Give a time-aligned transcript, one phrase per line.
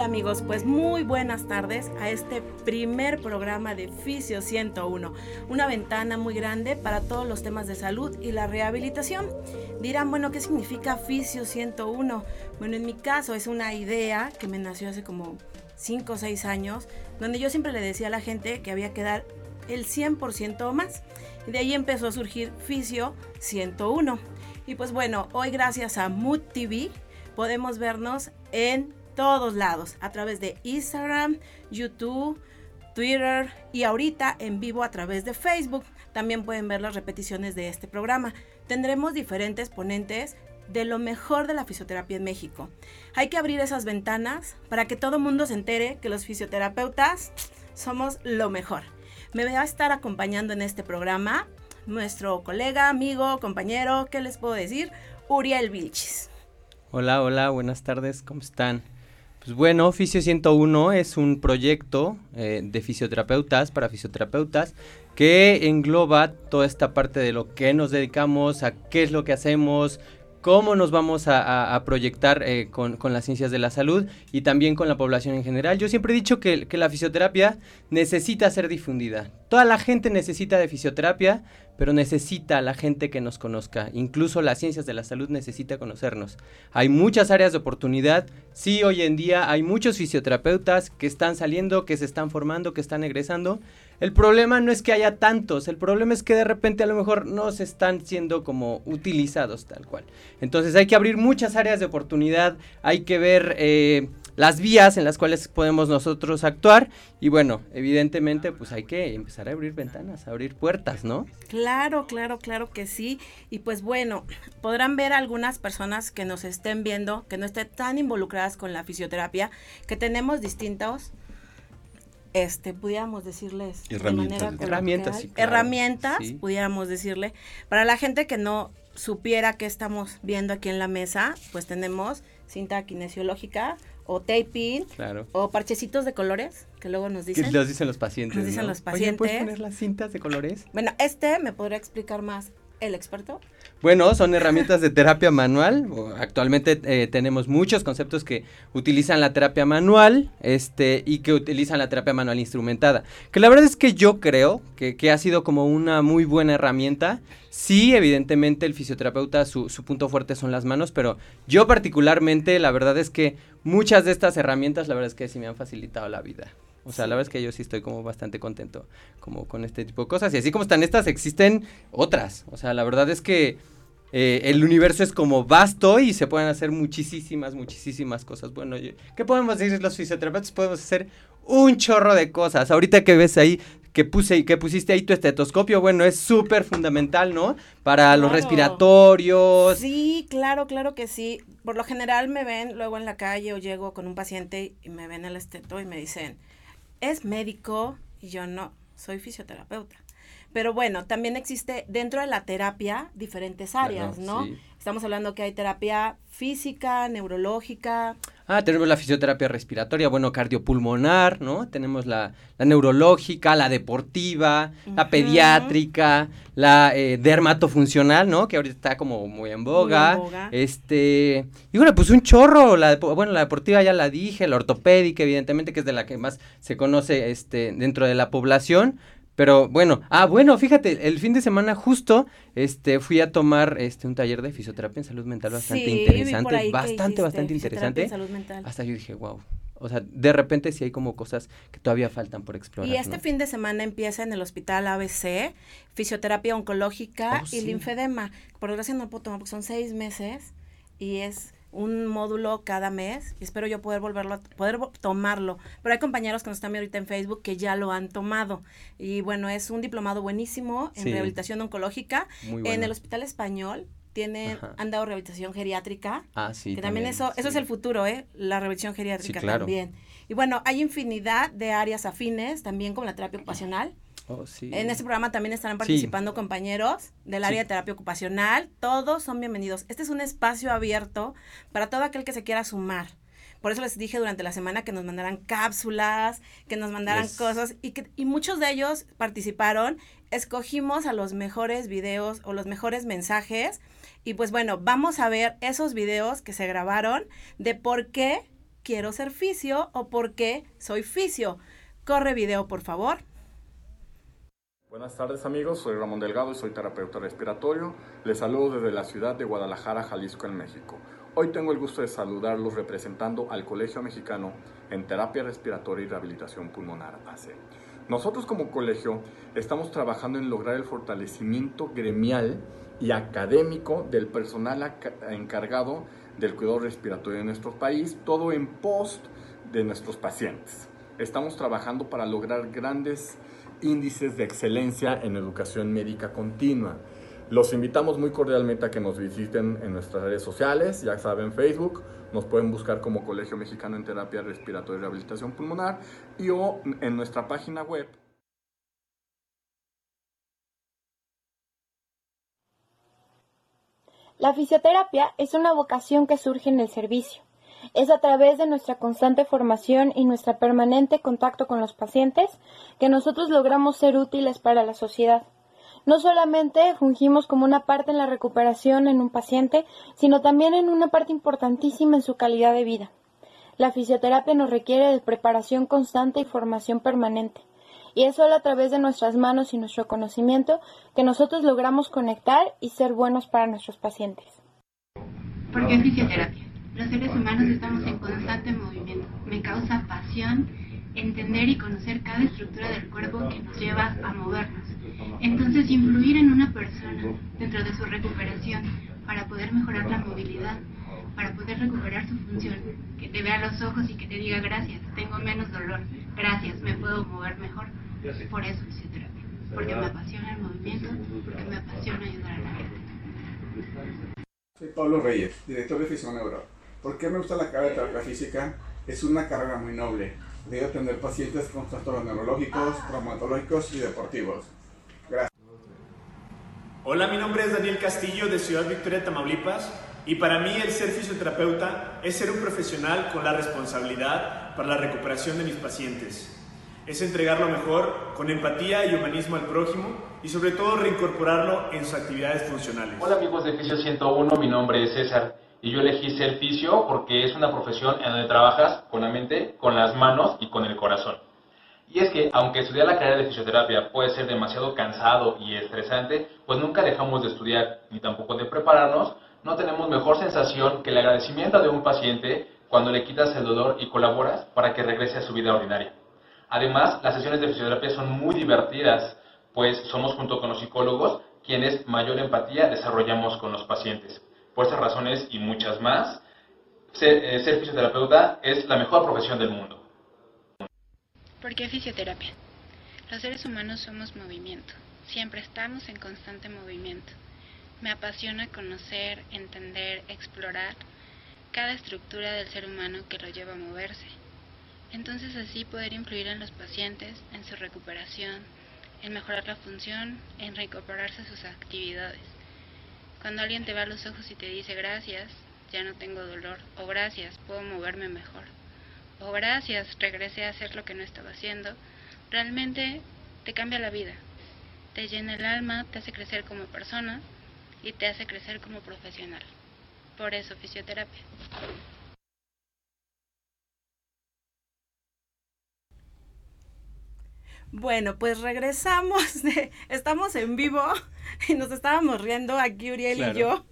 [0.00, 5.12] Amigos, pues muy buenas tardes a este primer programa de Fisio 101,
[5.50, 9.28] una ventana muy grande para todos los temas de salud y la rehabilitación.
[9.82, 12.24] Dirán, bueno, ¿qué significa Fisio 101?
[12.58, 15.36] Bueno, en mi caso es una idea que me nació hace como
[15.76, 16.88] 5 o 6 años,
[17.20, 19.26] donde yo siempre le decía a la gente que había que dar
[19.68, 21.02] el 100% o más.
[21.46, 24.18] Y de ahí empezó a surgir Fisio 101.
[24.66, 26.90] Y pues bueno, hoy gracias a Mood TV
[27.36, 31.38] podemos vernos en todos lados, a través de Instagram,
[31.70, 32.40] YouTube,
[32.94, 35.84] Twitter y ahorita en vivo a través de Facebook.
[36.12, 38.34] También pueden ver las repeticiones de este programa.
[38.66, 40.36] Tendremos diferentes ponentes
[40.68, 42.68] de lo mejor de la fisioterapia en México.
[43.14, 47.32] Hay que abrir esas ventanas para que todo mundo se entere que los fisioterapeutas
[47.74, 48.82] somos lo mejor.
[49.32, 51.48] Me va a estar acompañando en este programa
[51.86, 54.92] nuestro colega, amigo, compañero, ¿qué les puedo decir?
[55.28, 56.30] Uriel Vilchis.
[56.92, 58.82] Hola, hola, buenas tardes, ¿cómo están?
[59.42, 64.74] Pues bueno, Oficio 101 es un proyecto eh, de fisioterapeutas para fisioterapeutas
[65.14, 69.32] que engloba toda esta parte de lo que nos dedicamos, a qué es lo que
[69.32, 69.98] hacemos,
[70.40, 74.88] cómo nos vamos a, proyectar eh, con, las ciencias de la salud y también con
[74.88, 75.78] la población en general.
[75.78, 77.58] Yo siempre he dicho que, la fisioterapia
[77.90, 79.30] necesita ser difundida.
[79.48, 81.44] Toda la gente necesita de fisioterapia,
[81.80, 83.88] pero necesita la gente que nos conozca.
[83.94, 86.36] Incluso las ciencias de la salud necesita conocernos.
[86.72, 88.26] Hay muchas áreas de oportunidad.
[88.52, 92.82] Sí, hoy en día hay muchos fisioterapeutas que están saliendo, que se están formando, que
[92.82, 93.60] están egresando
[94.00, 96.94] el problema no es que haya tantos, el problema es que de repente a lo
[96.94, 100.04] mejor no se están siendo como utilizados tal cual.
[100.40, 104.08] Entonces hay que abrir muchas áreas de oportunidad, hay que ver eh,
[104.40, 106.88] las vías en las cuales podemos nosotros actuar.
[107.20, 111.26] Y bueno, evidentemente pues hay que empezar a abrir ventanas, a abrir puertas, ¿no?
[111.48, 113.20] Claro, claro, claro que sí.
[113.50, 114.24] Y pues bueno,
[114.62, 118.82] podrán ver algunas personas que nos estén viendo, que no estén tan involucradas con la
[118.82, 119.50] fisioterapia,
[119.86, 121.12] que tenemos distintos
[122.32, 127.34] este, pudiéramos decirles herramientas, herramientas, herramientas pudiéramos decirle,
[127.68, 132.22] para la gente que no supiera qué estamos viendo aquí en la mesa, pues tenemos
[132.46, 133.76] cinta kinesiológica
[134.06, 134.86] o taping
[135.32, 137.44] o parchecitos de colores que luego nos dicen.
[137.44, 138.36] ¿Qué nos dicen los pacientes?
[138.36, 139.18] Nos dicen los pacientes.
[139.18, 140.66] ¿puedes poner las cintas de colores?
[140.72, 143.40] Bueno, este me podría explicar más el experto?
[143.82, 145.86] Bueno, son herramientas de terapia manual.
[146.18, 148.44] Actualmente eh, tenemos muchos conceptos que
[148.74, 153.04] utilizan la terapia manual este, y que utilizan la terapia manual instrumentada.
[153.30, 156.54] Que la verdad es que yo creo que, que ha sido como una muy buena
[156.54, 157.22] herramienta.
[157.48, 162.72] Sí, evidentemente el fisioterapeuta, su, su punto fuerte son las manos, pero yo particularmente, la
[162.72, 166.06] verdad es que muchas de estas herramientas, la verdad es que sí me han facilitado
[166.10, 166.48] la vida.
[166.84, 168.86] O sea, la verdad es que yo sí estoy como bastante contento
[169.20, 170.32] como con este tipo de cosas.
[170.34, 172.44] Y así como están estas, existen otras.
[172.50, 173.58] O sea, la verdad es que
[174.12, 178.52] eh, el universo es como vasto y se pueden hacer muchísimas, muchísimas cosas.
[178.52, 178.76] Bueno,
[179.16, 180.52] ¿qué podemos decir los fisioterapeutas?
[180.52, 181.08] Podemos hacer
[181.44, 182.70] un chorro de cosas.
[182.70, 183.60] Ahorita que ves ahí
[183.92, 187.56] que puse que pusiste ahí tu estetoscopio, bueno, es súper fundamental, ¿no?
[187.82, 189.78] Para los respiratorios.
[189.78, 191.40] Sí, claro, claro que sí.
[191.64, 194.90] Por lo general me ven luego en la calle o llego con un paciente y
[194.90, 196.38] me ven el esteto y me dicen,
[197.00, 199.96] es médico y yo no, soy fisioterapeuta.
[200.52, 204.48] Pero bueno, también existe dentro de la terapia diferentes áreas, ¿no?
[204.80, 208.16] Estamos hablando que hay terapia física, neurológica.
[208.46, 211.68] Ah, tenemos la fisioterapia respiratoria, bueno, cardiopulmonar, ¿no?
[211.68, 218.48] Tenemos la, neurológica, la deportiva, la pediátrica, la eh, dermatofuncional, ¿no?
[218.48, 220.18] Que ahorita está como muy en boga.
[220.50, 225.24] Este, y bueno, pues un chorro, la bueno, la deportiva ya la dije, la ortopédica,
[225.24, 228.98] evidentemente, que es de la que más se conoce este, dentro de la población.
[229.40, 234.06] Pero bueno, ah, bueno, fíjate, el fin de semana justo este fui a tomar este
[234.06, 238.06] un taller de fisioterapia en salud mental bastante interesante, bastante bastante interesante.
[238.06, 238.62] salud mental.
[238.66, 239.40] Hasta yo dije, wow.
[239.76, 242.92] O sea, de repente sí hay como cosas que todavía faltan por explorar.
[242.92, 245.54] Y este fin de semana empieza en el hospital ABC,
[245.94, 248.32] fisioterapia oncológica oh, y linfedema.
[248.58, 250.52] Por desgracia no puedo tomar porque son seis meses
[250.98, 255.58] y es un módulo cada mes y espero yo poder volverlo a, poder tomarlo.
[255.82, 258.62] Pero hay compañeros que nos están viendo ahorita en Facebook que ya lo han tomado.
[258.98, 263.86] Y bueno, es un diplomado buenísimo en rehabilitación oncológica en el Hospital Español.
[264.12, 266.24] Tienen, han dado rehabilitación geriátrica.
[266.34, 266.74] Ah, sí.
[266.74, 268.26] Que también, eso, eso es el futuro, ¿eh?
[268.34, 269.92] La rehabilitación geriátrica también.
[270.28, 273.94] Y bueno, hay infinidad de áreas afines, también como la terapia ocupacional.
[274.30, 278.70] Oh, en este programa también estarán participando compañeros del área de terapia ocupacional.
[278.78, 279.86] Todos son bienvenidos.
[279.88, 281.34] Este es un espacio abierto
[281.72, 283.08] para todo aquel que se quiera sumar.
[283.60, 287.74] Por eso les dije durante la semana que nos mandaran cápsulas, que nos mandaran cosas
[287.82, 289.98] y, que, y muchos de ellos participaron.
[290.30, 293.80] Escogimos a los mejores videos o los mejores mensajes
[294.22, 297.24] y pues bueno, vamos a ver esos videos que se grabaron
[297.58, 298.48] de por qué
[298.84, 301.58] quiero ser fisio o por qué soy fisio.
[302.04, 303.24] Corre video, por favor.
[304.90, 307.94] Buenas tardes amigos, soy Ramón Delgado y soy terapeuta respiratorio.
[308.24, 310.98] Les saludo desde la ciudad de Guadalajara, Jalisco, en México.
[311.36, 314.52] Hoy tengo el gusto de saludarlos representando al Colegio Mexicano
[314.90, 317.54] en Terapia Respiratoria y Rehabilitación Pulmonar, ACE.
[318.08, 319.20] Nosotros como colegio
[319.54, 322.58] estamos trabajando en lograr el fortalecimiento gremial
[322.98, 324.96] y académico del personal
[325.28, 326.02] encargado
[326.36, 329.24] del cuidado respiratorio en nuestro país, todo en post
[329.70, 330.88] de nuestros pacientes.
[331.18, 333.38] Estamos trabajando para lograr grandes
[333.82, 336.98] índices de excelencia en educación médica continua.
[337.50, 342.02] Los invitamos muy cordialmente a que nos visiten en nuestras redes sociales, ya saben Facebook,
[342.32, 345.98] nos pueden buscar como Colegio Mexicano en Terapia Respiratoria y Rehabilitación Pulmonar
[346.38, 348.06] y o en nuestra página web.
[354.38, 357.42] La fisioterapia es una vocación que surge en el servicio
[357.94, 362.50] es a través de nuestra constante formación y nuestro permanente contacto con los pacientes
[362.98, 365.42] que nosotros logramos ser útiles para la sociedad.
[366.06, 369.84] No solamente fungimos como una parte en la recuperación en un paciente,
[370.14, 373.10] sino también en una parte importantísima en su calidad de vida.
[373.76, 377.60] La fisioterapia nos requiere de preparación constante y formación permanente.
[378.14, 380.80] Y es solo a través de nuestras manos y nuestro conocimiento
[381.14, 384.60] que nosotros logramos conectar y ser buenos para nuestros pacientes.
[385.72, 386.69] ¿Por qué fisioterapia?
[386.94, 389.26] Los seres humanos estamos en constante movimiento.
[389.46, 390.68] Me causa pasión
[391.14, 394.84] entender y conocer cada estructura del cuerpo que nos lleva a movernos.
[395.40, 398.82] Entonces, influir en una persona dentro de su recuperación
[399.26, 400.78] para poder mejorar la movilidad,
[401.36, 402.76] para poder recuperar su función,
[403.18, 406.00] que te vea los ojos y que te diga gracias, tengo menos dolor,
[406.36, 407.86] gracias, me puedo mover mejor.
[408.50, 409.44] Por eso fisioterapia,
[409.74, 411.08] porque me apasiona el movimiento,
[411.44, 412.96] porque me apasiona ayudar a la gente.
[414.78, 416.79] Soy Pablo Reyes, director de Fisioneuro.
[417.02, 418.74] ¿Por qué me gusta la carrera de terapia física?
[419.06, 420.34] Es una carrera muy noble.
[420.68, 424.66] Debe atender pacientes con trastornos neurológicos, traumatológicos y deportivos.
[425.30, 425.50] Gracias.
[427.04, 429.90] Hola, mi nombre es Daniel Castillo de Ciudad Victoria, Tamaulipas.
[430.26, 434.96] Y para mí el ser fisioterapeuta es ser un profesional con la responsabilidad para la
[434.98, 436.54] recuperación de mis pacientes.
[437.06, 442.04] Es entregar lo mejor con empatía y humanismo al prójimo y sobre todo reincorporarlo en
[442.04, 443.14] sus actividades funcionales.
[443.20, 447.44] Hola amigos de Fisio 101, mi nombre es César y yo elegí ser fisio porque
[447.44, 450.96] es una profesión en donde trabajas con la mente, con las manos y con el
[450.96, 451.36] corazón.
[452.08, 456.48] Y es que, aunque estudiar la carrera de fisioterapia puede ser demasiado cansado y estresante,
[456.66, 461.18] pues nunca dejamos de estudiar ni tampoco de prepararnos, no tenemos mejor sensación que el
[461.18, 465.42] agradecimiento de un paciente cuando le quitas el dolor y colaboras para que regrese a
[465.42, 466.12] su vida ordinaria.
[466.68, 469.36] Además, las sesiones de fisioterapia son muy divertidas,
[469.72, 474.42] pues somos junto con los psicólogos quienes mayor empatía desarrollamos con los pacientes.
[474.80, 476.40] Por esas razones y muchas más,
[477.20, 480.02] eh, ser, fisioterapeuta es la mejor profesión del mundo.
[481.60, 482.52] ¿Por qué fisioterapia?
[483.30, 484.94] Los seres humanos somos movimiento,
[485.26, 487.30] siempre estamos en constante movimiento.
[488.00, 490.94] Me apasiona conocer, entender, explorar
[491.72, 494.28] cada estructura del ser humano que lo lleva a moverse.
[495.12, 498.62] Entonces así poder influir en los pacientes, en su recuperación,
[499.22, 502.59] en mejorar la función, en reincorporarse a sus actividades.
[503.40, 505.50] Cuando alguien te va a los ojos y te dice gracias,
[505.92, 508.64] ya no tengo dolor, o gracias, puedo moverme mejor,
[509.40, 511.94] o gracias, regresé a hacer lo que no estaba haciendo,
[512.50, 513.22] realmente
[513.64, 514.34] te cambia la vida,
[515.14, 517.40] te llena el alma, te hace crecer como persona
[518.02, 519.62] y te hace crecer como profesional.
[520.36, 521.40] Por eso, fisioterapia.
[527.92, 529.42] Bueno, pues regresamos,
[530.08, 531.02] estamos en vivo
[531.68, 533.84] y nos estábamos riendo aquí Uriel y yo,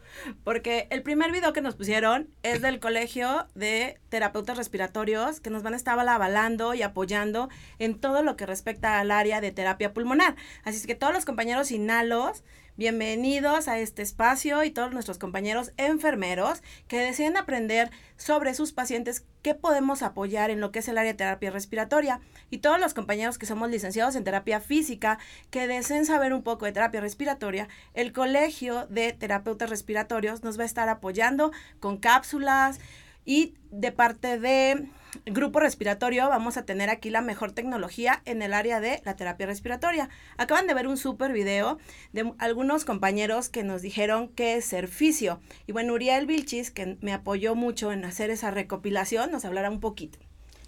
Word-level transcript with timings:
porque 0.45 0.87
el 0.91 1.03
primer 1.03 1.33
video 1.33 1.53
que 1.53 1.61
nos 1.61 1.75
pusieron 1.75 2.29
es 2.43 2.63
del 2.63 2.81
Colegio 2.81 3.47
de 3.55 4.01
Terapeutas 4.09 4.57
Respiratorios, 4.57 5.41
que 5.41 5.51
nos 5.51 5.63
van 5.63 5.75
a 5.75 5.77
estar 5.77 5.99
avalando 5.99 6.75
y 6.75 6.83
apoyando 6.83 7.49
en 7.79 7.99
todo 7.99 8.23
lo 8.23 8.37
que 8.37 8.47
respecta 8.47 8.99
al 8.99 9.11
área 9.11 9.41
de 9.41 9.53
terapia 9.53 9.93
pulmonar. 9.93 10.37
Así 10.65 10.77
es 10.79 10.87
que 10.87 10.95
todos 10.95 11.13
los 11.13 11.25
compañeros 11.25 11.71
inhalos 11.71 12.45
Bienvenidos 12.79 13.67
a 13.67 13.81
este 13.81 14.03
espacio 14.03 14.63
y 14.63 14.71
todos 14.71 14.93
nuestros 14.93 15.19
compañeros 15.19 15.73
enfermeros 15.79 16.63
que 16.87 17.01
deseen 17.01 17.37
aprender 17.37 17.91
sobre 18.17 18.55
sus 18.55 18.73
pacientes, 18.73 19.27
qué 19.43 19.57
podemos 19.57 20.03
apoyar 20.03 20.51
en 20.51 20.61
lo 20.61 20.71
que 20.71 20.79
es 20.79 20.87
el 20.87 20.97
área 20.97 21.11
de 21.11 21.19
terapia 21.19 21.51
respiratoria 21.51 22.21
y 22.51 22.59
todos 22.59 22.79
los 22.79 22.95
compañeros 22.95 23.37
que 23.37 23.47
somos 23.47 23.69
licenciados 23.69 24.15
en 24.15 24.23
terapia 24.23 24.61
física 24.61 25.19
que 25.51 25.67
deseen 25.67 26.07
saber 26.07 26.33
un 26.33 26.45
poco 26.45 26.67
de 26.67 26.73
terapia 26.73 27.01
respiratoria, 27.01 27.67
el 27.95 28.13
Colegio 28.13 28.87
de 28.87 29.13
Terapeutas 29.13 29.71
Respiratorios 29.71 29.98
nos 30.43 30.59
va 30.59 30.63
a 30.63 30.67
estar 30.67 30.89
apoyando 30.89 31.53
con 31.81 31.97
cápsulas 31.97 32.81
y 33.25 33.55
de 33.71 33.93
parte 33.93 34.39
de 34.39 34.89
grupo 35.27 35.61
respiratorio 35.61 36.29
vamos 36.29 36.57
a 36.57 36.65
tener 36.65 36.91
aquí 36.91 37.11
la 37.11 37.21
mejor 37.21 37.53
tecnología 37.53 38.23
en 38.25 38.43
el 38.43 38.55
área 38.55 38.81
de 38.81 39.03
la 39.05 39.17
terapia 39.17 39.47
respiratoria. 39.47 40.09
Acaban 40.37 40.67
de 40.67 40.75
ver 40.75 40.87
un 40.87 40.97
súper 40.97 41.33
video 41.33 41.79
de 42.13 42.33
algunos 42.39 42.85
compañeros 42.85 43.49
que 43.49 43.65
nos 43.65 43.83
dijeron 43.83 44.29
qué 44.29 44.57
es 44.57 44.65
ser 44.65 44.89
fisio. 44.89 45.41
Y 45.67 45.73
bueno, 45.73 45.95
Uriel 45.95 46.27
Vilchis, 46.27 46.71
que 46.71 46.97
me 47.01 47.13
apoyó 47.13 47.55
mucho 47.55 47.93
en 47.93 48.05
hacer 48.05 48.31
esa 48.31 48.51
recopilación, 48.51 49.31
nos 49.31 49.45
hablará 49.45 49.71
un 49.71 49.81
poquito. 49.81 50.19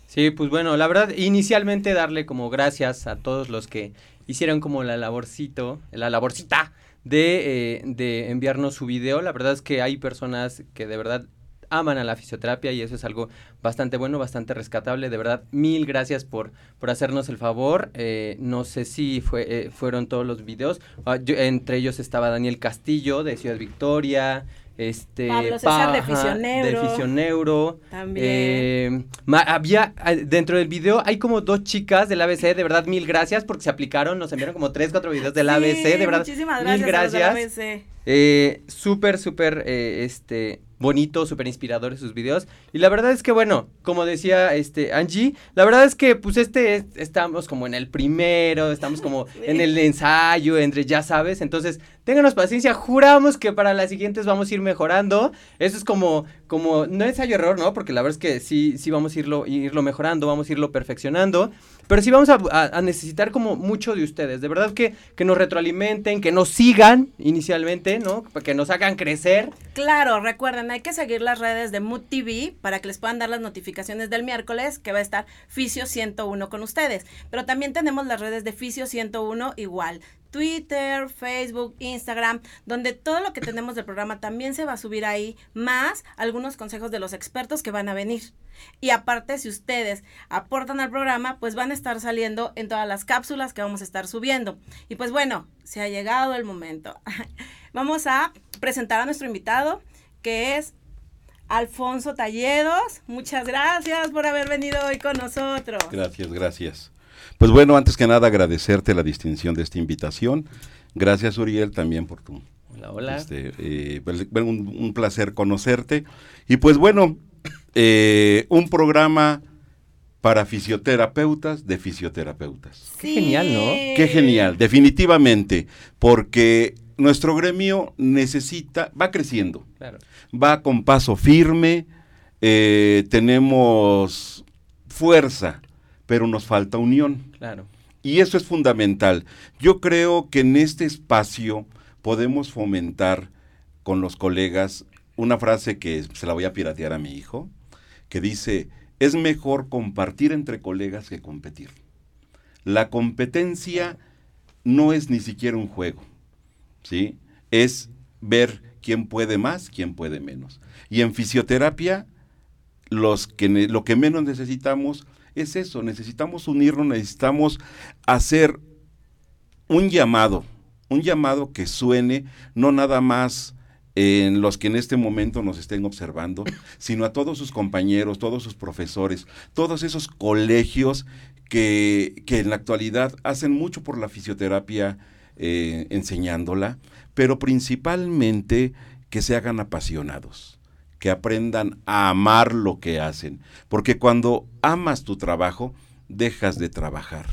Sí, 0.06 0.30
pues 0.30 0.50
bueno, 0.50 0.76
la 0.76 0.88
verdad, 0.88 1.10
inicialmente 1.16 1.92
darle 1.94 2.26
como 2.26 2.50
gracias 2.50 3.06
a 3.06 3.16
todos 3.16 3.48
los 3.48 3.68
que 3.68 3.92
hicieron 4.26 4.60
como 4.60 4.82
la 4.82 4.96
laborcito, 4.96 5.80
la 5.92 6.10
laborcita 6.10 6.72
de, 7.04 7.76
eh, 7.76 7.82
de 7.84 8.30
enviarnos 8.30 8.74
su 8.74 8.86
video. 8.86 9.22
La 9.22 9.32
verdad 9.32 9.52
es 9.52 9.62
que 9.62 9.82
hay 9.82 9.96
personas 9.96 10.62
que 10.74 10.86
de 10.86 10.96
verdad 10.96 11.26
aman 11.70 11.98
a 11.98 12.04
la 12.04 12.16
fisioterapia 12.16 12.72
y 12.72 12.82
eso 12.82 12.96
es 12.96 13.04
algo 13.04 13.28
bastante 13.62 13.96
bueno, 13.96 14.18
bastante 14.18 14.54
rescatable. 14.54 15.08
De 15.08 15.16
verdad, 15.16 15.44
mil 15.52 15.86
gracias 15.86 16.24
por, 16.24 16.52
por 16.78 16.90
hacernos 16.90 17.28
el 17.28 17.38
favor. 17.38 17.90
Eh, 17.94 18.36
no 18.40 18.64
sé 18.64 18.84
si 18.84 19.20
fue, 19.20 19.46
eh, 19.48 19.70
fueron 19.70 20.06
todos 20.06 20.26
los 20.26 20.44
videos. 20.44 20.80
Ah, 21.06 21.18
entre 21.26 21.78
ellos 21.78 22.00
estaba 22.00 22.28
Daniel 22.28 22.58
Castillo 22.58 23.22
de 23.22 23.36
Ciudad 23.36 23.56
Victoria. 23.56 24.46
Este, 24.80 25.28
Pablo 25.28 25.58
César 25.58 25.92
de 25.92 26.02
Fisioneuro. 26.02 26.80
De 26.80 26.88
Fisioneuro. 26.88 27.80
También. 27.90 28.26
Eh, 28.26 29.04
había, 29.46 29.92
dentro 30.24 30.56
del 30.56 30.68
video 30.68 31.02
hay 31.04 31.18
como 31.18 31.42
dos 31.42 31.64
chicas 31.64 32.08
del 32.08 32.22
ABC, 32.22 32.54
de 32.56 32.62
verdad, 32.62 32.86
mil 32.86 33.06
gracias 33.06 33.44
porque 33.44 33.62
se 33.64 33.68
aplicaron, 33.68 34.18
nos 34.18 34.32
enviaron 34.32 34.54
como 34.54 34.72
tres, 34.72 34.90
cuatro 34.90 35.10
videos 35.10 35.34
del 35.34 35.50
ABC, 35.50 35.82
de 35.82 36.06
verdad. 36.06 36.20
Muchísimas 36.20 36.62
gracias. 36.62 36.80
Mil 36.80 36.86
gracias. 36.86 37.82
Eh, 38.12 38.64
súper, 38.66 39.18
súper, 39.18 39.62
eh, 39.66 40.02
este, 40.04 40.60
bonito, 40.80 41.26
súper 41.26 41.46
inspirador 41.46 41.96
sus 41.96 42.12
videos. 42.12 42.48
Y 42.72 42.78
la 42.78 42.88
verdad 42.88 43.12
es 43.12 43.22
que, 43.22 43.30
bueno, 43.30 43.68
como 43.82 44.04
decía 44.04 44.52
este 44.56 44.92
Angie, 44.92 45.36
la 45.54 45.64
verdad 45.64 45.84
es 45.84 45.94
que, 45.94 46.16
pues, 46.16 46.36
este, 46.36 46.86
estamos 46.96 47.46
como 47.46 47.68
en 47.68 47.74
el 47.74 47.86
primero, 47.86 48.72
estamos 48.72 49.00
como 49.00 49.26
en 49.44 49.60
el 49.60 49.78
ensayo, 49.78 50.58
entre 50.58 50.84
ya 50.86 51.04
sabes. 51.04 51.40
Entonces, 51.40 51.78
ténganos 52.02 52.34
paciencia, 52.34 52.74
juramos 52.74 53.38
que 53.38 53.52
para 53.52 53.74
las 53.74 53.90
siguientes 53.90 54.26
vamos 54.26 54.50
a 54.50 54.54
ir 54.54 54.60
mejorando. 54.60 55.30
Eso 55.60 55.76
es 55.76 55.84
como, 55.84 56.24
como, 56.50 56.88
no 56.88 57.04
ensayo-error, 57.04 57.60
¿no? 57.60 57.72
Porque 57.72 57.92
la 57.92 58.02
verdad 58.02 58.16
es 58.16 58.18
que 58.18 58.40
sí, 58.40 58.76
sí 58.76 58.90
vamos 58.90 59.14
a 59.14 59.20
irlo, 59.20 59.46
irlo 59.46 59.82
mejorando, 59.82 60.26
vamos 60.26 60.50
a 60.50 60.52
irlo 60.52 60.72
perfeccionando. 60.72 61.52
Pero 61.86 62.02
sí 62.02 62.10
vamos 62.10 62.28
a, 62.28 62.82
necesitar 62.82 63.30
como 63.30 63.54
mucho 63.54 63.94
de 63.94 64.02
ustedes. 64.02 64.40
De 64.40 64.48
verdad 64.48 64.72
que, 64.74 64.96
que 65.14 65.24
nos 65.24 65.38
retroalimenten, 65.38 66.20
que 66.20 66.32
nos 66.32 66.48
sigan 66.48 67.10
inicialmente, 67.18 68.00
¿no? 68.00 68.24
Que 68.42 68.54
nos 68.54 68.70
hagan 68.70 68.96
crecer. 68.96 69.50
Claro, 69.74 70.18
recuerden, 70.18 70.72
hay 70.72 70.80
que 70.80 70.92
seguir 70.92 71.22
las 71.22 71.38
redes 71.38 71.70
de 71.70 71.78
Mood 71.78 72.02
TV 72.08 72.56
para 72.60 72.80
que 72.80 72.88
les 72.88 72.98
puedan 72.98 73.20
dar 73.20 73.28
las 73.28 73.40
notificaciones 73.40 74.10
del 74.10 74.24
miércoles 74.24 74.80
que 74.80 74.90
va 74.90 74.98
a 74.98 75.02
estar 75.02 75.26
Fisio 75.46 75.86
101 75.86 76.48
con 76.48 76.64
ustedes. 76.64 77.06
Pero 77.30 77.44
también 77.44 77.72
tenemos 77.72 78.04
las 78.08 78.18
redes 78.20 78.42
de 78.42 78.52
Fisio 78.52 78.86
101 78.86 79.54
igual. 79.56 80.00
Twitter, 80.30 81.08
Facebook, 81.08 81.74
Instagram, 81.78 82.40
donde 82.66 82.92
todo 82.92 83.20
lo 83.20 83.32
que 83.32 83.40
tenemos 83.40 83.74
del 83.74 83.84
programa 83.84 84.20
también 84.20 84.54
se 84.54 84.64
va 84.64 84.74
a 84.74 84.76
subir 84.76 85.04
ahí, 85.04 85.36
más 85.54 86.04
algunos 86.16 86.56
consejos 86.56 86.90
de 86.90 87.00
los 87.00 87.12
expertos 87.12 87.62
que 87.62 87.70
van 87.70 87.88
a 87.88 87.94
venir. 87.94 88.32
Y 88.80 88.90
aparte, 88.90 89.38
si 89.38 89.48
ustedes 89.48 90.04
aportan 90.28 90.80
al 90.80 90.90
programa, 90.90 91.38
pues 91.38 91.54
van 91.54 91.70
a 91.70 91.74
estar 91.74 92.00
saliendo 92.00 92.52
en 92.56 92.68
todas 92.68 92.86
las 92.86 93.04
cápsulas 93.04 93.52
que 93.52 93.62
vamos 93.62 93.80
a 93.80 93.84
estar 93.84 94.06
subiendo. 94.06 94.58
Y 94.88 94.96
pues 94.96 95.10
bueno, 95.10 95.46
se 95.64 95.80
ha 95.80 95.88
llegado 95.88 96.34
el 96.34 96.44
momento. 96.44 97.00
vamos 97.72 98.06
a 98.06 98.32
presentar 98.60 99.00
a 99.00 99.04
nuestro 99.04 99.26
invitado, 99.26 99.82
que 100.22 100.56
es 100.56 100.74
Alfonso 101.48 102.14
Talledos. 102.14 103.02
Muchas 103.06 103.46
gracias 103.46 104.10
por 104.10 104.26
haber 104.26 104.48
venido 104.48 104.78
hoy 104.86 104.98
con 104.98 105.16
nosotros. 105.16 105.82
Gracias, 105.90 106.32
gracias. 106.32 106.92
Pues 107.38 107.50
bueno, 107.50 107.76
antes 107.76 107.96
que 107.96 108.06
nada 108.06 108.26
agradecerte 108.26 108.94
la 108.94 109.02
distinción 109.02 109.54
de 109.54 109.62
esta 109.62 109.78
invitación. 109.78 110.48
Gracias 110.94 111.38
Uriel 111.38 111.70
también 111.70 112.06
por 112.06 112.22
tu... 112.22 112.42
Hola, 112.74 112.92
hola. 112.92 113.16
Este, 113.16 113.52
eh, 113.58 114.00
pues, 114.02 114.26
un, 114.32 114.92
placer 114.94 115.34
conocerte. 115.34 116.04
Y 116.48 116.56
pues 116.58 116.76
bueno, 116.76 117.16
eh, 117.74 118.46
un 118.48 118.68
programa 118.68 119.42
para 120.20 120.44
fisioterapeutas 120.44 121.66
de 121.66 121.78
fisioterapeutas. 121.78 122.92
Qué 123.00 123.14
genial, 123.14 123.52
¿no? 123.52 123.72
Qué 123.96 124.08
genial, 124.10 124.58
definitivamente, 124.58 125.66
porque 125.98 126.74
nuestro 126.98 127.34
gremio 127.34 127.94
necesita, 127.96 128.92
va 129.00 129.10
creciendo, 129.10 129.66
va 130.32 130.62
con 130.62 130.84
paso 130.84 131.16
firme, 131.16 131.86
eh, 132.40 133.04
tenemos 133.10 134.44
fuerza, 134.88 135.62
pero 136.10 136.26
nos 136.26 136.44
falta 136.44 136.76
unión. 136.76 137.22
Claro. 137.38 137.66
Y 138.02 138.18
eso 138.18 138.36
es 138.36 138.44
fundamental. 138.44 139.26
Yo 139.60 139.80
creo 139.80 140.28
que 140.28 140.40
en 140.40 140.56
este 140.56 140.84
espacio 140.84 141.66
podemos 142.02 142.50
fomentar 142.50 143.30
con 143.84 144.00
los 144.00 144.16
colegas 144.16 144.84
una 145.14 145.38
frase 145.38 145.78
que 145.78 146.02
se 146.02 146.26
la 146.26 146.32
voy 146.32 146.42
a 146.42 146.52
piratear 146.52 146.92
a 146.92 146.98
mi 146.98 147.12
hijo, 147.12 147.48
que 148.08 148.20
dice, 148.20 148.66
es 148.98 149.14
mejor 149.14 149.68
compartir 149.68 150.32
entre 150.32 150.60
colegas 150.60 151.08
que 151.08 151.20
competir. 151.20 151.70
La 152.64 152.90
competencia 152.90 153.96
no 154.64 154.92
es 154.92 155.10
ni 155.10 155.20
siquiera 155.20 155.56
un 155.56 155.68
juego, 155.68 156.02
¿sí? 156.82 157.18
Es 157.52 157.88
ver 158.20 158.60
quién 158.82 159.06
puede 159.06 159.38
más, 159.38 159.70
quién 159.70 159.94
puede 159.94 160.18
menos. 160.18 160.60
Y 160.88 161.02
en 161.02 161.14
fisioterapia, 161.14 162.04
los 162.88 163.28
que, 163.28 163.48
lo 163.48 163.84
que 163.84 163.94
menos 163.94 164.24
necesitamos 164.24 165.06
es 165.34 165.56
eso, 165.56 165.82
necesitamos 165.82 166.48
unirnos, 166.48 166.86
necesitamos 166.86 167.58
hacer 168.06 168.58
un 169.68 169.88
llamado, 169.90 170.44
un 170.88 171.02
llamado 171.02 171.52
que 171.52 171.66
suene 171.66 172.24
no 172.54 172.72
nada 172.72 173.00
más 173.00 173.54
en 173.94 174.40
los 174.40 174.58
que 174.58 174.68
en 174.68 174.76
este 174.76 174.96
momento 174.96 175.42
nos 175.42 175.58
estén 175.58 175.84
observando, 175.84 176.44
sino 176.78 177.04
a 177.04 177.12
todos 177.12 177.38
sus 177.38 177.52
compañeros, 177.52 178.18
todos 178.18 178.42
sus 178.42 178.54
profesores, 178.54 179.26
todos 179.54 179.82
esos 179.82 180.08
colegios 180.08 181.06
que, 181.48 182.22
que 182.26 182.38
en 182.38 182.50
la 182.50 182.56
actualidad 182.56 183.14
hacen 183.24 183.52
mucho 183.52 183.82
por 183.82 183.98
la 183.98 184.08
fisioterapia 184.08 184.98
eh, 185.36 185.86
enseñándola, 185.90 186.78
pero 187.14 187.38
principalmente 187.38 188.72
que 189.08 189.22
se 189.22 189.34
hagan 189.34 189.58
apasionados 189.58 190.59
que 191.00 191.10
aprendan 191.10 191.80
a 191.86 192.10
amar 192.10 192.54
lo 192.54 192.78
que 192.78 193.00
hacen, 193.00 193.40
porque 193.68 193.98
cuando 193.98 194.46
amas 194.62 195.02
tu 195.02 195.16
trabajo, 195.16 195.74
dejas 196.08 196.58
de 196.58 196.68
trabajar, 196.68 197.26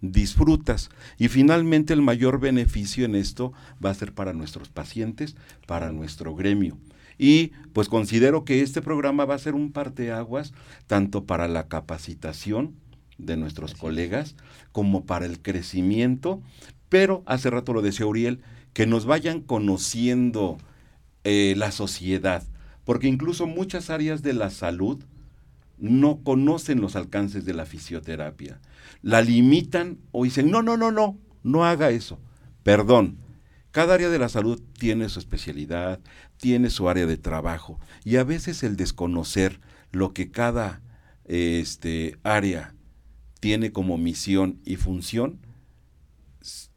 disfrutas. 0.00 0.88
Y 1.18 1.28
finalmente 1.28 1.92
el 1.92 2.00
mayor 2.00 2.40
beneficio 2.40 3.04
en 3.04 3.14
esto 3.14 3.52
va 3.84 3.90
a 3.90 3.94
ser 3.94 4.14
para 4.14 4.32
nuestros 4.32 4.70
pacientes, 4.70 5.36
para 5.66 5.92
nuestro 5.92 6.34
gremio. 6.34 6.78
Y 7.18 7.48
pues 7.72 7.88
considero 7.88 8.44
que 8.44 8.62
este 8.62 8.80
programa 8.80 9.24
va 9.24 9.34
a 9.34 9.40
ser 9.40 9.54
un 9.54 9.72
parteaguas 9.72 10.54
tanto 10.86 11.24
para 11.24 11.48
la 11.48 11.66
capacitación 11.66 12.76
de 13.18 13.36
nuestros 13.36 13.74
colegas 13.74 14.36
como 14.70 15.04
para 15.04 15.26
el 15.26 15.42
crecimiento, 15.42 16.40
pero 16.88 17.24
hace 17.26 17.50
rato 17.50 17.72
lo 17.72 17.82
decía 17.82 18.06
Uriel, 18.06 18.40
que 18.72 18.86
nos 18.86 19.04
vayan 19.04 19.40
conociendo 19.40 20.58
eh, 21.24 21.54
la 21.56 21.72
sociedad, 21.72 22.44
porque 22.88 23.06
incluso 23.06 23.46
muchas 23.46 23.90
áreas 23.90 24.22
de 24.22 24.32
la 24.32 24.48
salud 24.48 25.04
no 25.76 26.22
conocen 26.22 26.80
los 26.80 26.96
alcances 26.96 27.44
de 27.44 27.52
la 27.52 27.66
fisioterapia. 27.66 28.62
La 29.02 29.20
limitan 29.20 29.98
o 30.10 30.24
dicen, 30.24 30.50
no, 30.50 30.62
no, 30.62 30.78
no, 30.78 30.90
no, 30.90 31.18
no 31.42 31.66
haga 31.66 31.90
eso. 31.90 32.18
Perdón, 32.62 33.18
cada 33.72 33.92
área 33.92 34.08
de 34.08 34.18
la 34.18 34.30
salud 34.30 34.62
tiene 34.78 35.10
su 35.10 35.18
especialidad, 35.18 36.00
tiene 36.38 36.70
su 36.70 36.88
área 36.88 37.04
de 37.04 37.18
trabajo 37.18 37.78
y 38.06 38.16
a 38.16 38.24
veces 38.24 38.62
el 38.62 38.76
desconocer 38.76 39.60
lo 39.92 40.14
que 40.14 40.30
cada 40.30 40.80
este, 41.26 42.16
área 42.22 42.74
tiene 43.38 43.70
como 43.70 43.98
misión 43.98 44.60
y 44.64 44.76
función 44.76 45.40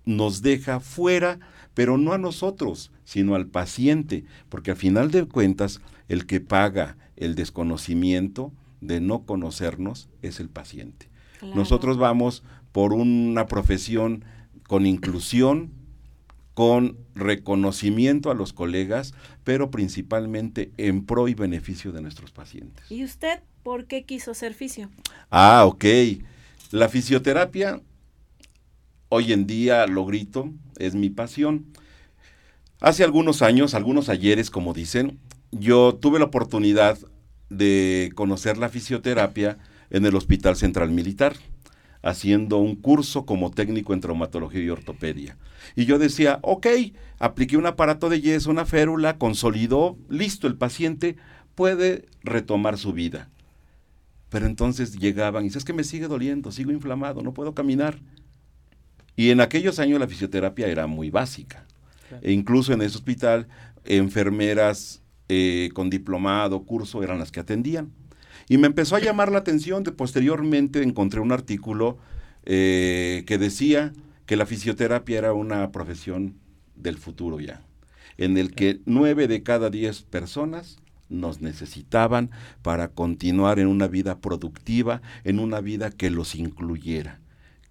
nos 0.03 0.41
deja 0.41 0.82
fuera, 0.82 1.39
pero 1.74 1.98
no 1.98 2.12
a 2.12 2.18
nosotros, 2.18 2.91
sino 3.06 3.36
al 3.36 3.48
paciente, 3.48 4.25
porque 4.50 4.72
al 4.72 4.77
final 4.77 5.12
de 5.12 5.25
cuentas 5.25 5.80
el 6.12 6.25
que 6.25 6.41
paga 6.41 6.98
el 7.15 7.36
desconocimiento 7.36 8.51
de 8.82 9.00
no 9.00 9.25
conocernos 9.25 10.10
es 10.22 10.41
el 10.41 10.50
paciente. 10.50 11.08
Nosotros 11.56 11.98
vamos 11.98 12.44
por 12.74 12.91
una 12.91 13.46
profesión 13.46 14.25
con 14.68 14.86
inclusión, 14.86 15.72
con 16.53 16.98
reconocimiento 17.15 18.30
a 18.30 18.34
los 18.34 18.51
colegas, 18.51 19.13
pero 19.46 19.72
principalmente 19.72 20.74
en 20.75 21.06
pro 21.06 21.30
y 21.30 21.34
beneficio 21.34 21.94
de 21.94 22.01
nuestros 22.01 22.32
pacientes. 22.32 22.91
¿Y 22.91 23.06
usted 23.06 23.39
por 23.63 23.86
qué 23.86 24.03
quiso 24.03 24.34
ser 24.34 24.53
fisio? 24.53 24.89
Ah, 25.30 25.63
ok. 25.65 25.86
La 26.72 26.89
fisioterapia, 26.89 27.82
hoy 29.08 29.32
en 29.32 29.48
día 29.48 29.88
lo 29.88 30.06
grito, 30.06 30.51
es 30.77 30.94
mi 30.94 31.10
pasión. 31.10 31.68
Hace 32.82 33.06
algunos 33.06 33.41
años, 33.41 33.75
algunos 33.75 34.10
ayeres, 34.10 34.50
como 34.50 34.74
dicen, 34.74 35.18
yo 35.51 35.96
tuve 35.96 36.20
la 36.20 36.25
oportunidad 36.25 36.98
de 37.50 38.12
conocer 38.15 38.58
la 38.58 38.70
fisioterapia 38.70 39.58
en 39.89 40.05
el 40.05 40.15
Hospital 40.15 40.55
Central 40.55 40.91
Militar, 40.91 41.36
haciendo 42.01 42.58
un 42.58 42.75
curso 42.75 43.25
como 43.25 43.51
técnico 43.51 43.93
en 43.93 44.00
traumatología 44.00 44.63
y 44.63 44.70
ortopedia. 44.70 45.38
Y 45.75 45.86
yo 45.86 46.00
decía, 46.00 46.39
ok, 46.41 46.67
apliqué 47.20 47.58
un 47.58 47.67
aparato 47.67 48.10
de 48.10 48.22
yeso, 48.22 48.50
una 48.50 48.65
férula, 48.65 49.17
consolidó, 49.17 49.98
listo, 50.10 50.48
el 50.48 50.55
paciente 50.55 51.17
puede 51.53 52.05
retomar 52.24 52.77
su 52.77 52.93
vida. 52.93 53.29
Pero 54.29 54.46
entonces 54.46 54.98
llegaban 54.98 55.43
y 55.43 55.48
dices, 55.48 55.58
es 55.58 55.65
que 55.65 55.74
me 55.74 55.84
sigue 55.84 56.08
doliendo, 56.08 56.51
sigo 56.51 56.72
inflamado, 56.72 57.22
no 57.22 57.34
puedo 57.34 57.53
caminar. 57.53 58.00
Y 59.17 59.29
en 59.29 59.41
aquellos 59.41 59.77
años 59.77 60.00
la 60.00 60.08
fisioterapia 60.08 60.67
era 60.67 60.88
muy 60.88 61.10
básica. 61.10 61.65
E 62.22 62.31
incluso 62.31 62.74
en 62.74 62.81
ese 62.81 62.98
hospital, 62.98 63.48
enfermeras 63.84 65.00
eh, 65.34 65.70
con 65.74 65.90
diplomado, 65.90 66.64
curso, 66.64 67.04
eran 67.04 67.18
las 67.18 67.32
que 67.32 67.40
atendían. 67.40 67.94
Y 68.50 68.58
me 68.58 68.68
empezó 68.68 68.98
a 68.98 69.00
llamar 69.00 69.32
la 69.32 69.38
atención, 69.38 69.82
de, 69.86 69.94
posteriormente 69.94 70.84
encontré 70.84 71.22
un 71.22 71.32
artículo 71.32 71.98
eh, 72.44 73.24
que 73.26 73.38
decía 73.38 73.94
que 74.26 74.36
la 74.36 74.46
fisioterapia 74.46 75.20
era 75.20 75.32
una 75.32 75.72
profesión 75.72 76.36
del 76.76 76.98
futuro 76.98 77.40
ya, 77.40 77.62
en 78.18 78.38
el 78.38 78.54
que 78.54 78.82
nueve 78.86 79.30
de 79.30 79.42
cada 79.42 79.70
diez 79.70 80.02
personas 80.02 80.80
nos 81.08 81.40
necesitaban 81.40 82.30
para 82.62 82.90
continuar 82.90 83.58
en 83.60 83.68
una 83.68 83.88
vida 83.88 84.20
productiva, 84.20 85.02
en 85.24 85.40
una 85.40 85.62
vida 85.62 85.92
que 85.92 86.10
los 86.10 86.36
incluyera 86.36 87.21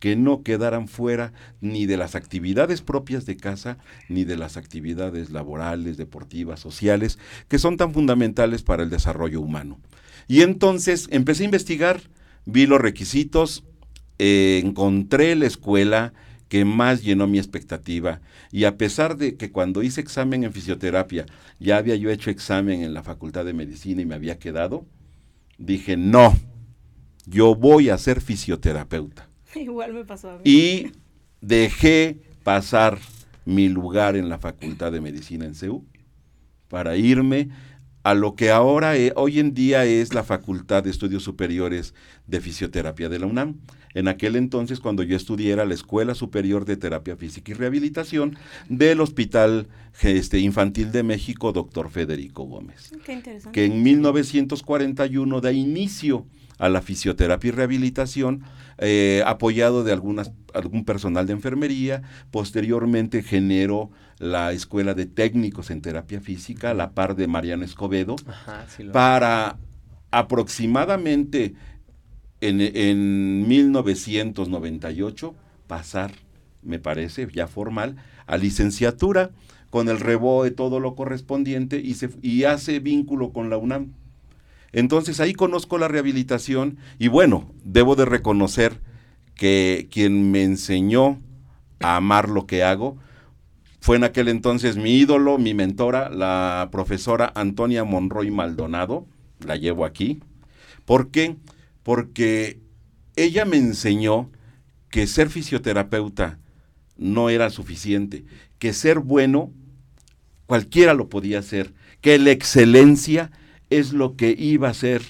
que 0.01 0.17
no 0.17 0.43
quedaran 0.43 0.89
fuera 0.89 1.33
ni 1.61 1.87
de 1.87 1.97
las 1.97 2.17
actividades 2.17 2.81
propias 2.81 3.27
de 3.27 3.37
casa, 3.37 3.79
ni 4.09 4.25
de 4.25 4.37
las 4.37 4.57
actividades 4.57 5.31
laborales, 5.31 5.97
deportivas, 5.99 6.59
sociales, 6.59 7.19
que 7.49 7.59
son 7.59 7.77
tan 7.77 7.93
fundamentales 7.93 8.63
para 8.63 8.83
el 8.83 8.91
desarrollo 8.91 9.41
humano. 9.41 9.79
Y 10.27 10.41
entonces 10.43 11.07
empecé 11.11 11.45
a 11.45 11.47
investigar, 11.47 12.01
vi 12.47 12.67
los 12.67 12.81
requisitos, 12.81 13.65
eh, 14.19 14.61
encontré 14.65 15.37
la 15.37 15.47
escuela 15.47 16.13
que 16.49 16.65
más 16.65 17.03
llenó 17.03 17.27
mi 17.27 17.39
expectativa. 17.39 18.21
Y 18.51 18.65
a 18.65 18.77
pesar 18.77 19.17
de 19.17 19.37
que 19.37 19.53
cuando 19.53 19.83
hice 19.83 20.01
examen 20.01 20.45
en 20.45 20.53
fisioterapia, 20.53 21.27
ya 21.61 21.77
había 21.77 21.95
yo 21.95 22.11
hecho 22.11 22.31
examen 22.31 22.83
en 22.83 22.93
la 22.93 23.03
Facultad 23.03 23.45
de 23.45 23.53
Medicina 23.53 24.03
y 24.03 24.07
me 24.07 24.17
había 24.17 24.39
quedado, 24.39 24.85
dije, 25.59 25.97
no, 25.97 26.37
yo 27.27 27.55
voy 27.55 27.91
a 27.91 27.99
ser 27.99 28.21
fisioterapeuta. 28.21 29.30
Igual 29.55 29.93
me 29.93 30.05
pasó 30.05 30.31
a 30.31 30.37
mí. 30.37 30.43
Y 30.45 30.93
dejé 31.41 32.19
pasar 32.43 32.99
mi 33.45 33.69
lugar 33.69 34.17
en 34.17 34.29
la 34.29 34.39
Facultad 34.39 34.93
de 34.93 35.01
Medicina 35.01 35.45
en 35.45 35.55
CEU 35.55 35.85
para 36.69 36.97
irme 36.97 37.49
a 38.03 38.15
lo 38.15 38.35
que 38.35 38.51
ahora 38.51 38.97
e, 38.97 39.13
hoy 39.17 39.41
en 39.41 39.53
día 39.53 39.85
es 39.85 40.15
la 40.15 40.25
Facultad 40.25 40.83
de 40.83 40.91
Estudios 40.91 41.23
Superiores 41.23 41.95
de 42.27 42.41
Fisioterapia 42.41 43.09
de 43.09 43.19
la 43.19 43.27
UNAM. 43.27 43.57
En 43.93 44.07
aquel 44.07 44.37
entonces, 44.37 44.79
cuando 44.79 45.03
yo 45.03 45.17
estudié, 45.17 45.53
era 45.53 45.65
la 45.65 45.75
Escuela 45.75 46.15
Superior 46.15 46.65
de 46.65 46.77
Terapia 46.77 47.17
Física 47.17 47.51
y 47.51 47.55
Rehabilitación 47.55 48.37
del 48.69 49.01
Hospital 49.01 49.67
este, 50.01 50.39
Infantil 50.39 50.93
de 50.93 51.03
México, 51.03 51.53
doctor 51.53 51.91
Federico 51.91 52.45
Gómez. 52.45 52.93
Qué 53.05 53.15
interesante. 53.15 53.53
Que 53.53 53.65
en 53.67 53.83
1941 53.83 55.41
da 55.41 55.53
inicio 55.53 56.25
a 56.61 56.69
la 56.69 56.83
fisioterapia 56.83 57.49
y 57.49 57.51
rehabilitación, 57.53 58.45
eh, 58.79 59.23
apoyado 59.27 59.83
de 59.83 59.93
algunas, 59.93 60.31
algún 60.55 60.85
personal 60.85 61.27
de 61.27 61.33
enfermería. 61.33 62.03
Posteriormente 62.31 63.23
generó 63.23 63.91
la 64.19 64.53
Escuela 64.53 64.95
de 64.95 65.07
Técnicos 65.07 65.71
en 65.71 65.81
Terapia 65.81 66.21
Física, 66.21 66.71
a 66.71 66.75
la 66.75 66.93
par 66.93 67.17
de 67.17 67.27
Mariano 67.27 67.65
Escobedo, 67.65 68.17
para 68.93 69.57
aproximadamente 70.11 71.55
en, 72.43 72.61
en 72.61 73.49
1998 73.49 75.35
pasar, 75.67 76.13
me 76.63 76.79
parece, 76.79 77.27
ya 77.33 77.47
formal, 77.47 77.97
a 78.27 78.37
licenciatura 78.37 79.31
con 79.71 79.89
el 79.89 79.99
rebo 79.99 80.45
de 80.45 80.51
todo 80.51 80.79
lo 80.79 80.95
correspondiente 80.95 81.81
y, 81.81 81.95
se, 81.95 82.11
y 82.21 82.45
hace 82.45 82.81
vínculo 82.81 83.33
con 83.33 83.49
la 83.49 83.57
UNAM. 83.57 83.95
Entonces 84.73 85.21
ahí 85.21 85.33
conozco 85.33 85.79
la 85.79 85.89
rehabilitación 85.89 86.79
y 86.99 87.09
bueno, 87.09 87.53
debo 87.65 87.97
de 87.97 88.05
reconocer 88.05 88.81
que 89.35 89.89
quien 89.91 90.31
me 90.31 90.43
enseñó 90.45 91.19
a 91.81 91.97
amar 91.97 92.29
lo 92.29 92.47
que 92.47 92.63
hago 92.63 92.99
fue 93.81 93.97
en 93.97 94.05
aquel 94.05 94.29
entonces 94.29 94.77
mi 94.77 94.99
ídolo, 94.99 95.39
mi 95.39 95.55
mentora, 95.55 96.11
la 96.11 96.69
profesora 96.71 97.33
Antonia 97.35 97.83
Monroy 97.85 98.31
Maldonado, 98.31 99.07
la 99.45 99.57
llevo 99.57 99.87
aquí. 99.87 100.21
¿Por 100.85 101.11
qué? 101.11 101.37
Porque 101.83 102.61
ella 103.17 103.47
me 103.47 103.57
enseñó 103.57 104.31
que 104.91 105.07
ser 105.07 105.31
fisioterapeuta 105.31 106.39
no 106.99 107.31
era 107.31 107.49
suficiente, 107.49 108.25
que 108.59 108.75
ser 108.75 108.99
bueno 108.99 109.51
cualquiera 110.47 110.93
lo 110.93 111.09
podía 111.09 111.39
hacer, 111.39 111.73
que 112.03 112.19
la 112.19 112.33
excelencia 112.33 113.31
es 113.71 113.93
lo 113.93 114.17
que 114.17 114.35
iba 114.37 114.69
a 114.69 114.75
ser 114.75 115.03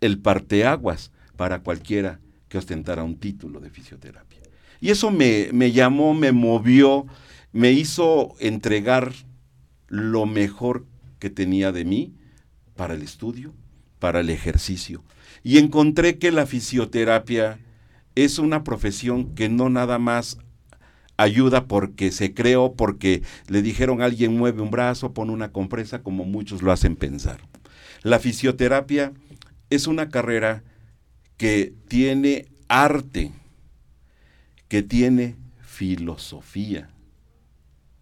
el 0.00 0.18
parteaguas 0.18 1.12
para 1.36 1.62
cualquiera 1.62 2.20
que 2.48 2.58
ostentara 2.58 3.04
un 3.04 3.16
título 3.16 3.60
de 3.60 3.70
fisioterapia. 3.70 4.40
Y 4.80 4.90
eso 4.90 5.10
me, 5.10 5.48
me 5.52 5.72
llamó, 5.72 6.14
me 6.14 6.32
movió, 6.32 7.06
me 7.52 7.72
hizo 7.72 8.34
entregar 8.40 9.12
lo 9.88 10.26
mejor 10.26 10.86
que 11.18 11.30
tenía 11.30 11.70
de 11.70 11.84
mí 11.84 12.14
para 12.76 12.94
el 12.94 13.02
estudio, 13.02 13.52
para 13.98 14.20
el 14.20 14.30
ejercicio. 14.30 15.04
Y 15.42 15.58
encontré 15.58 16.18
que 16.18 16.32
la 16.32 16.46
fisioterapia 16.46 17.58
es 18.14 18.38
una 18.38 18.64
profesión 18.64 19.34
que 19.34 19.48
no 19.48 19.70
nada 19.70 19.98
más 19.98 20.38
ayuda 21.16 21.66
porque 21.66 22.10
se 22.10 22.34
creó, 22.34 22.74
porque 22.74 23.22
le 23.48 23.62
dijeron 23.62 24.02
a 24.02 24.06
alguien 24.06 24.36
mueve 24.36 24.62
un 24.62 24.70
brazo, 24.70 25.12
pone 25.12 25.32
una 25.32 25.52
compresa, 25.52 26.02
como 26.02 26.24
muchos 26.24 26.62
lo 26.62 26.72
hacen 26.72 26.96
pensar. 26.96 27.40
La 28.02 28.18
fisioterapia 28.18 29.12
es 29.70 29.86
una 29.86 30.08
carrera 30.08 30.62
que 31.36 31.74
tiene 31.88 32.46
arte, 32.68 33.32
que 34.68 34.82
tiene 34.82 35.36
filosofía, 35.60 36.90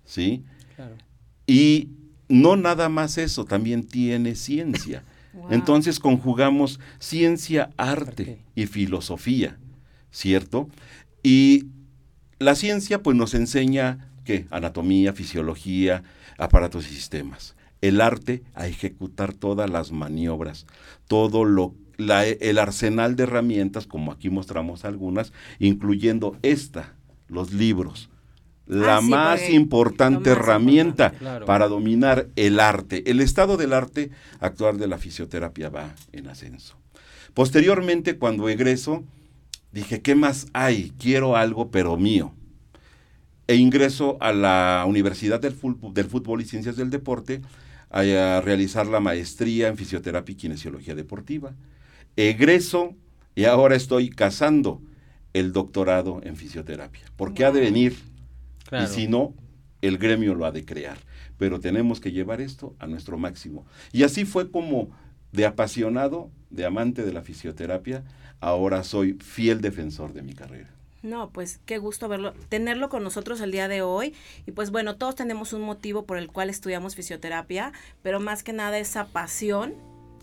¿sí? 0.05 0.45
Y 1.47 1.91
no 2.29 2.57
nada 2.57 2.89
más 2.89 3.19
eso, 3.19 3.45
también 3.45 3.87
tiene 3.87 4.35
ciencia. 4.35 5.05
Entonces 5.51 6.01
conjugamos 6.01 6.81
ciencia, 6.99 7.71
arte 7.77 8.39
y 8.55 8.67
filosofía, 8.67 9.59
¿cierto? 10.11 10.69
Y 11.23 11.67
la 12.39 12.55
ciencia 12.55 13.03
pues 13.03 13.17
nos 13.17 13.35
enseña 13.35 14.11
¿qué? 14.25 14.47
Anatomía, 14.51 15.13
fisiología, 15.13 16.03
aparatos 16.39 16.91
y 16.91 16.95
sistemas 16.95 17.55
el 17.81 18.01
arte 18.01 18.43
a 18.55 18.67
ejecutar 18.67 19.33
todas 19.33 19.71
las 19.71 19.93
maniobras, 19.93 20.67
todo 21.09 21.45
lo 21.45 21.75
el 22.09 22.59
arsenal 22.59 23.15
de 23.15 23.25
herramientas, 23.25 23.87
como 23.87 24.13
aquí 24.13 24.31
mostramos 24.31 24.85
algunas, 24.85 25.33
incluyendo 25.59 26.39
esta, 26.43 26.95
los 27.29 27.53
libros, 27.53 28.09
la 28.67 28.99
Ah, 28.99 29.01
sí, 29.01 29.09
más 29.09 29.51
importante 29.51 30.31
más 30.31 30.39
herramienta 30.39 31.07
importante, 31.07 31.19
claro. 31.19 31.47
para 31.47 31.69
dominar 31.69 32.29
el 32.37 32.61
arte. 32.61 33.11
El 33.11 33.21
estado 33.21 33.57
del 33.57 33.73
arte 33.73 34.11
actual 34.39 34.79
de 34.79 34.87
la 34.87 34.97
fisioterapia 34.97 35.69
va 35.69 35.95
en 36.13 36.29
ascenso. 36.29 36.77
Posteriormente, 37.35 38.17
cuando 38.17 38.49
egreso, 38.49 39.05
dije, 39.73 40.03
¿qué 40.03 40.15
más 40.15 40.47
hay? 40.53 40.93
Quiero 40.99 41.37
algo, 41.37 41.71
pero 41.71 41.97
mío. 41.97 42.33
E 43.47 43.57
ingreso 43.57 44.17
a 44.21 44.33
la 44.33 44.85
Universidad 44.87 45.41
del 45.41 45.53
Fútbol, 45.53 45.93
del 45.93 46.07
Fútbol 46.07 46.41
y 46.41 46.45
Ciencias 46.45 46.77
del 46.77 46.91
Deporte 46.91 47.43
a, 47.91 48.41
realizar 48.41 48.87
la 48.87 49.01
maestría 49.01 49.69
en 49.69 49.77
fisioterapia 49.77 50.33
y 50.33 50.37
kinesiología 50.37 50.95
deportiva. 50.95 51.55
Egreso 52.17 52.95
y 53.35 53.45
ahora 53.45 53.77
estoy 53.77 54.11
cazando 54.11 54.81
el 55.33 55.53
doctorado 55.53 56.21
en 56.23 56.37
fisioterapia. 56.37 57.03
Porque 57.17 57.45
ha 57.45 57.53
de 57.53 57.61
venir 57.61 57.97
Claro. 58.69 58.85
y 58.85 58.89
si 58.89 59.09
no, 59.09 59.35
el 59.83 59.99
gremio 59.99 60.35
lo 60.35 60.47
ha 60.47 60.53
de 60.53 60.65
crear. 60.65 60.99
Pero 61.39 61.59
tenemos 61.59 62.01
que 62.01 62.13
llevar 62.13 62.41
esto 62.41 62.75
a 62.79 62.87
nuestro 62.87 63.19
máximo. 63.19 63.67
Y 63.93 64.05
así 64.05 64.25
fue 64.25 64.51
como 64.51 64.91
de 65.33 65.47
apasionado, 65.47 66.31
de 66.51 66.65
amante 66.65 67.05
de 67.05 67.13
la 67.13 67.23
fisioterapia, 67.23 68.05
ahora 68.41 68.85
soy 68.85 69.15
fiel 69.15 69.61
defensor 69.61 70.13
de 70.13 70.23
mi 70.23 70.35
carrera. 70.35 70.71
No, 71.03 71.31
pues 71.31 71.61
qué 71.65 71.79
gusto 71.79 72.09
verlo, 72.09 72.35
tenerlo 72.49 72.89
con 72.89 73.03
nosotros 73.03 73.41
el 73.41 73.53
día 73.53 73.69
de 73.69 73.83
hoy. 73.83 74.15
Y 74.47 74.53
pues 74.53 74.71
bueno, 74.71 74.97
todos 74.97 75.15
tenemos 75.15 75.53
un 75.53 75.63
motivo 75.63 76.05
por 76.05 76.19
el 76.19 76.29
cual 76.29 76.51
estudiamos 76.51 76.95
fisioterapia, 76.95 77.73
pero 78.03 78.21
más 78.21 78.43
que 78.43 78.53
nada 78.53 78.79
esa 78.79 79.07
pasión 79.07 79.75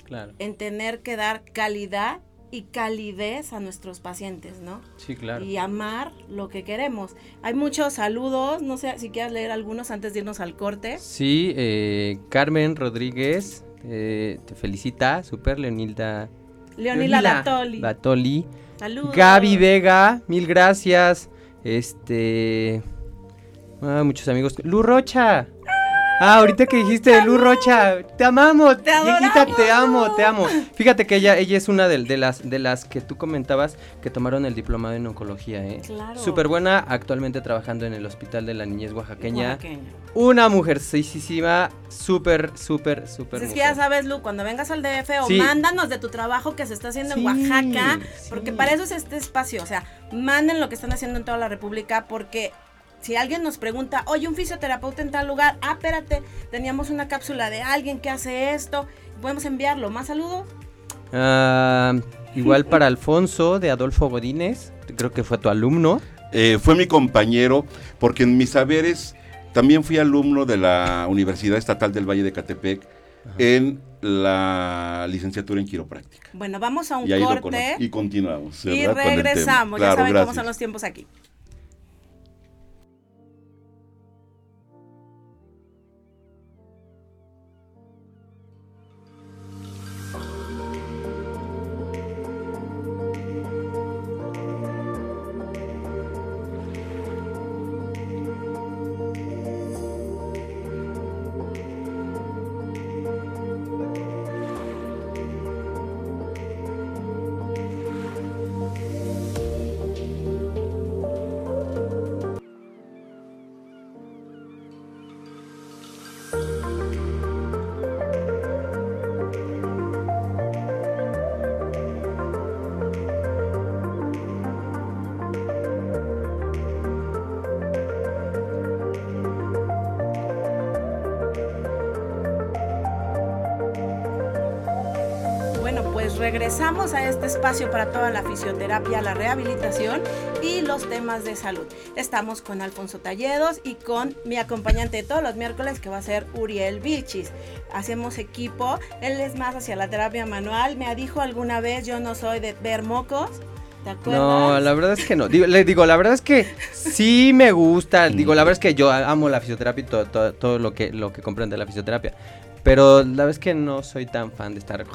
Claro. 0.05 0.33
en 0.39 0.55
tener 0.55 1.01
que 1.01 1.15
dar 1.15 1.43
calidad 1.51 2.19
y 2.49 2.61
calidez 2.61 3.51
a 3.51 3.59
nuestros 3.59 3.99
pacientes, 3.99 4.61
¿no? 4.61 4.79
Sí, 4.95 5.15
claro. 5.17 5.43
Y 5.43 5.57
amar 5.57 6.13
lo 6.29 6.47
que 6.47 6.63
queremos. 6.63 7.13
Hay 7.41 7.53
muchos 7.53 7.93
saludos, 7.93 8.61
no 8.61 8.77
sé 8.77 8.97
si 8.99 9.09
quieres 9.09 9.33
leer 9.33 9.51
algunos 9.51 9.91
antes 9.91 10.13
de 10.13 10.19
irnos 10.19 10.39
al 10.39 10.55
corte. 10.55 10.97
Sí, 10.99 11.51
eh, 11.57 12.19
Carmen 12.29 12.77
Rodríguez 12.77 13.65
eh, 13.83 14.39
te 14.45 14.55
felicita, 14.55 15.23
super 15.23 15.59
Leonilda. 15.59 16.29
Leonila 16.77 17.21
Latoli. 17.21 17.79
Latoli. 17.79 18.45
Saludos. 18.77 19.15
Gaby 19.15 19.57
Vega, 19.57 20.21
mil 20.27 20.47
gracias. 20.47 21.29
Este. 21.63 22.81
ah, 23.81 24.03
muchos 24.03 24.27
amigos. 24.27 24.55
Lu 24.63 24.83
Rocha. 24.83 25.47
Ah, 26.19 26.37
ahorita 26.39 26.65
que 26.65 26.77
dijiste 26.77 27.21
Luz 27.23 27.39
Rocha, 27.39 27.97
te 28.17 28.23
amamos, 28.25 28.81
Te 28.81 28.91
viejita, 29.03 29.45
te 29.55 29.69
amo, 29.71 30.15
te 30.15 30.25
amo. 30.25 30.47
Fíjate 30.73 31.05
que 31.05 31.15
ella, 31.17 31.37
ella 31.37 31.57
es 31.57 31.67
una 31.69 31.87
de, 31.87 31.99
de 32.03 32.17
las, 32.17 32.49
de 32.49 32.57
las 32.59 32.85
que 32.85 33.01
tú 33.01 33.17
comentabas 33.17 33.77
que 34.01 34.09
tomaron 34.09 34.45
el 34.45 34.55
diplomado 34.55 34.95
en 34.95 35.05
oncología, 35.05 35.63
¿eh? 35.65 35.81
Claro. 35.85 36.19
Súper 36.19 36.47
buena, 36.47 36.79
actualmente 36.79 37.41
trabajando 37.41 37.85
en 37.85 37.93
el 37.93 38.05
Hospital 38.05 38.45
de 38.47 38.55
la 38.55 38.65
Niñez 38.65 38.93
Oaxaqueña. 38.93 39.49
Oaxaqueña. 39.49 39.91
Una 40.15 40.49
mujercísima, 40.49 41.69
súper, 41.89 42.51
súper, 42.57 43.07
súper. 43.07 43.39
Pues 43.39 43.43
es 43.43 43.49
que 43.49 43.59
mujer. 43.59 43.69
ya 43.69 43.75
sabes, 43.75 44.05
Lu, 44.05 44.21
cuando 44.23 44.43
vengas 44.43 44.71
al 44.71 44.81
DF 44.81 45.09
o 45.21 45.27
Sí. 45.27 45.37
mándanos 45.37 45.89
de 45.89 45.99
tu 45.99 46.09
trabajo 46.09 46.55
que 46.55 46.65
se 46.65 46.73
está 46.73 46.87
haciendo 46.89 47.13
Sí, 47.15 47.19
en 47.21 47.27
Oaxaca, 47.27 47.99
porque 48.29 48.51
para 48.53 48.71
eso 48.71 48.83
es 48.83 48.91
este 48.91 49.17
espacio, 49.17 49.61
o 49.61 49.65
sea, 49.67 49.83
manden 50.11 50.59
lo 50.59 50.69
que 50.69 50.75
están 50.75 50.91
haciendo 50.93 51.19
en 51.19 51.25
toda 51.25 51.37
la 51.37 51.47
República, 51.47 52.05
porque 52.07 52.51
si 53.07 53.15
alguien 53.15 53.41
nos 53.41 53.57
pregunta, 53.57 54.03
oye, 54.07 54.27
un 54.27 54.35
fisioterapeuta 54.35 55.01
en 55.01 55.11
tal 55.11 55.27
lugar, 55.27 55.57
ah, 55.61 55.71
espérate, 55.71 56.21
teníamos 56.51 56.89
una 56.89 57.07
cápsula 57.07 57.49
de 57.49 57.61
alguien 57.61 58.01
que 58.01 58.09
hace 58.09 58.53
esto, 58.53 58.85
podemos 59.21 59.45
enviarlo. 59.45 59.89
¿Más 59.89 60.07
saludos? 60.07 60.45
Ah, 61.13 61.93
igual 62.35 62.65
para 62.65 62.85
Alfonso 62.85 63.59
de 63.59 63.71
Adolfo 63.71 64.09
Godínez, 64.09 64.73
creo 64.97 65.13
que 65.13 65.23
fue 65.23 65.37
tu 65.37 65.47
alumno. 65.47 66.01
Eh, 66.33 66.59
fue 66.61 66.75
mi 66.75 66.85
compañero, 66.85 67.65
porque 67.97 68.23
en 68.23 68.35
mis 68.35 68.49
saberes 68.49 69.15
también 69.53 69.85
fui 69.85 69.97
alumno 69.99 70.43
de 70.43 70.57
la 70.57 71.05
Universidad 71.07 71.57
Estatal 71.57 71.93
del 71.93 72.05
Valle 72.05 72.23
de 72.23 72.33
Catepec 72.33 72.85
en 73.37 73.81
la 74.01 75.07
licenciatura 75.09 75.61
en 75.61 75.65
quiropráctica. 75.65 76.27
Bueno, 76.33 76.59
vamos 76.59 76.91
a 76.91 76.97
un 76.97 77.09
Y 77.09 77.23
corte. 77.23 77.77
Y 77.79 77.87
continuamos. 77.87 78.65
y 78.65 78.81
¿verdad? 78.81 78.95
Con 78.95 79.01
el 79.01 79.07
tema. 79.07 79.23
regresamos. 79.23 79.79
ya 79.79 79.85
Claro, 79.85 80.01
saben 80.01 80.21
cómo 80.25 80.33
son 80.33 80.45
los 80.45 80.57
tiempos 80.57 80.83
aquí. 80.83 81.07
Regresamos 136.31 136.93
a 136.93 137.07
este 137.07 137.25
espacio 137.25 137.71
para 137.71 137.89
toda 137.89 138.09
la 138.09 138.21
fisioterapia, 138.21 139.01
la 139.01 139.13
rehabilitación 139.13 140.01
y 140.43 140.59
los 140.59 140.89
temas 140.89 141.23
de 141.23 141.37
salud. 141.37 141.65
Estamos 141.95 142.41
con 142.41 142.61
Alfonso 142.61 142.99
Talledos 142.99 143.61
y 143.63 143.75
con 143.75 144.13
mi 144.25 144.35
acompañante 144.35 144.97
de 144.97 145.03
todos 145.03 145.23
los 145.23 145.37
miércoles 145.37 145.79
que 145.79 145.87
va 145.87 145.99
a 145.99 146.01
ser 146.01 146.27
Uriel 146.33 146.81
Vilchis. 146.81 147.31
Hacemos 147.73 148.17
equipo, 148.17 148.77
él 149.01 149.21
es 149.21 149.37
más 149.37 149.55
hacia 149.55 149.77
la 149.77 149.89
terapia 149.89 150.25
manual. 150.25 150.75
Me 150.75 150.93
dijo 150.97 151.21
alguna 151.21 151.61
vez, 151.61 151.85
yo 151.85 152.01
no 152.01 152.13
soy 152.13 152.41
de 152.41 152.51
ver 152.61 152.83
mocos. 152.83 153.29
¿Te 153.85 153.91
acuerdas? 153.91 154.19
No, 154.19 154.59
la 154.59 154.73
verdad 154.73 154.93
es 154.99 155.05
que 155.05 155.15
no. 155.15 155.29
Digo, 155.29 155.47
le 155.47 155.63
digo, 155.63 155.85
la 155.85 155.95
verdad 155.95 156.13
es 156.13 156.21
que 156.21 156.45
sí 156.73 157.31
me 157.33 157.53
gusta. 157.53 158.09
Digo, 158.09 158.35
la 158.35 158.43
verdad 158.43 158.51
es 158.51 158.59
que 158.59 158.75
yo 158.75 158.91
amo 158.91 159.29
la 159.29 159.39
fisioterapia 159.39 159.81
y 159.81 159.87
todo, 159.87 160.05
todo, 160.07 160.33
todo 160.33 160.59
lo 160.59 160.73
que 160.73 160.91
lo 160.91 161.13
que 161.13 161.21
comprende 161.21 161.55
la 161.55 161.65
fisioterapia. 161.65 162.13
Pero 162.63 162.97
la 162.97 163.05
verdad 163.05 163.29
es 163.29 163.39
que 163.39 163.53
no 163.53 163.81
soy 163.81 164.07
tan 164.07 164.29
fan 164.29 164.53
de 164.53 164.59
estar. 164.59 164.85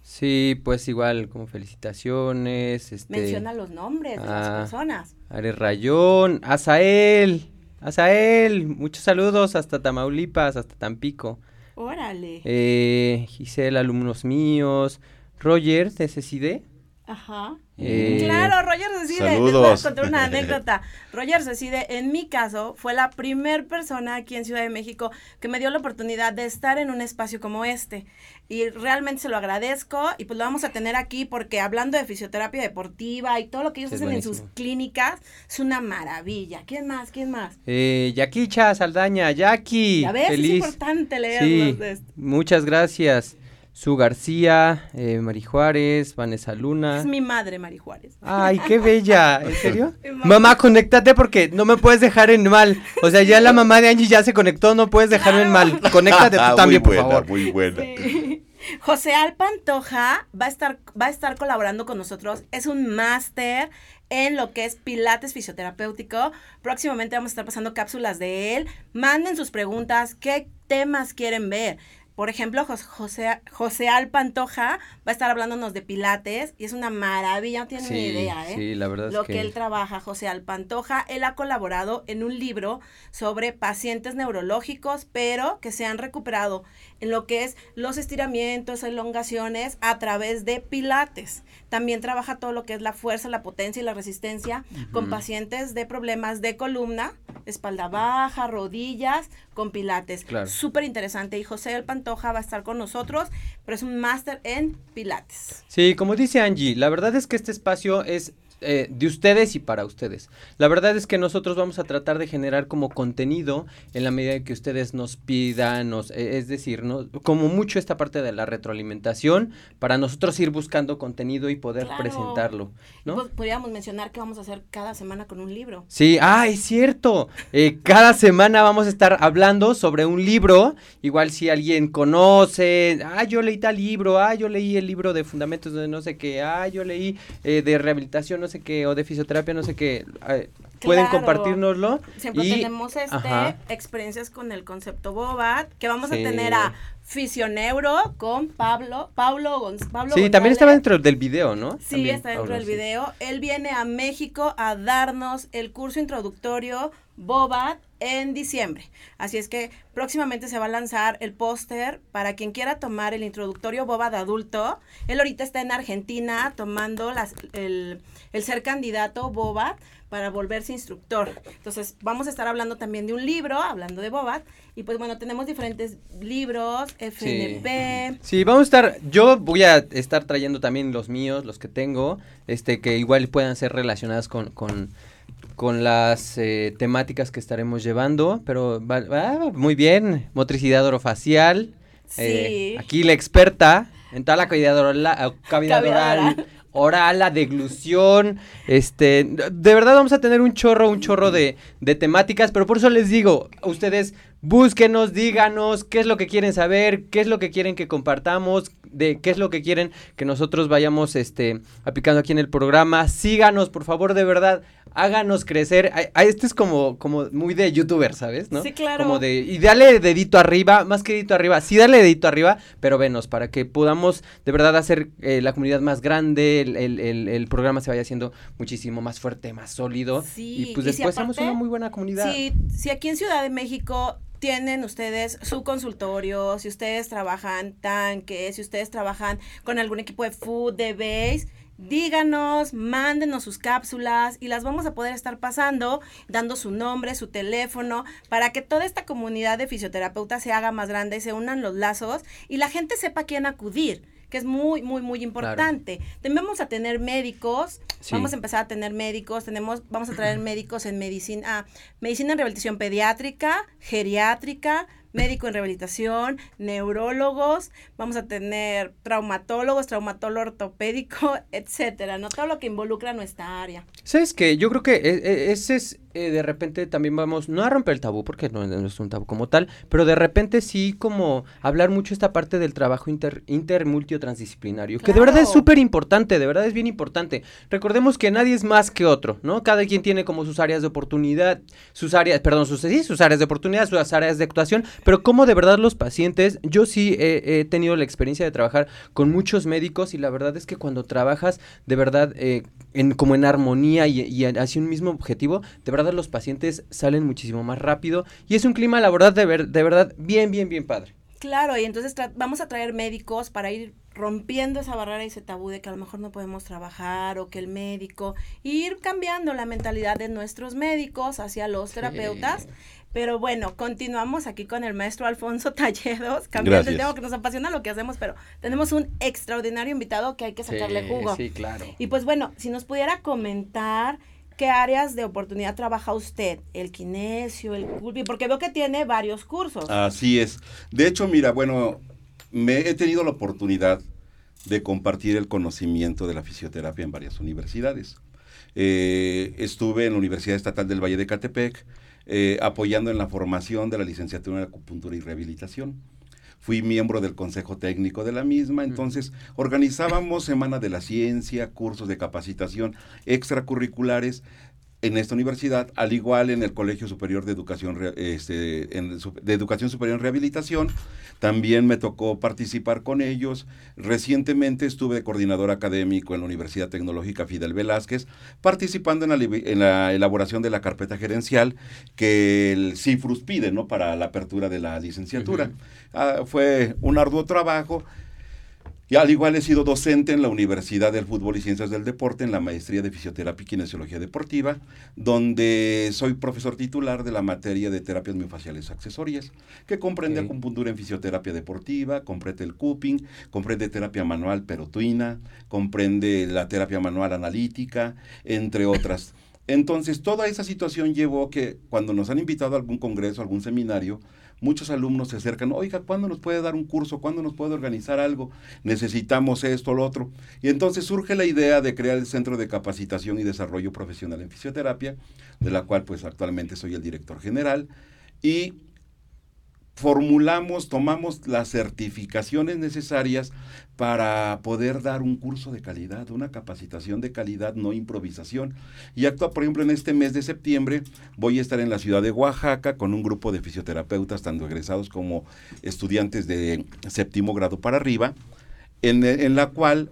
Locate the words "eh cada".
127.52-128.14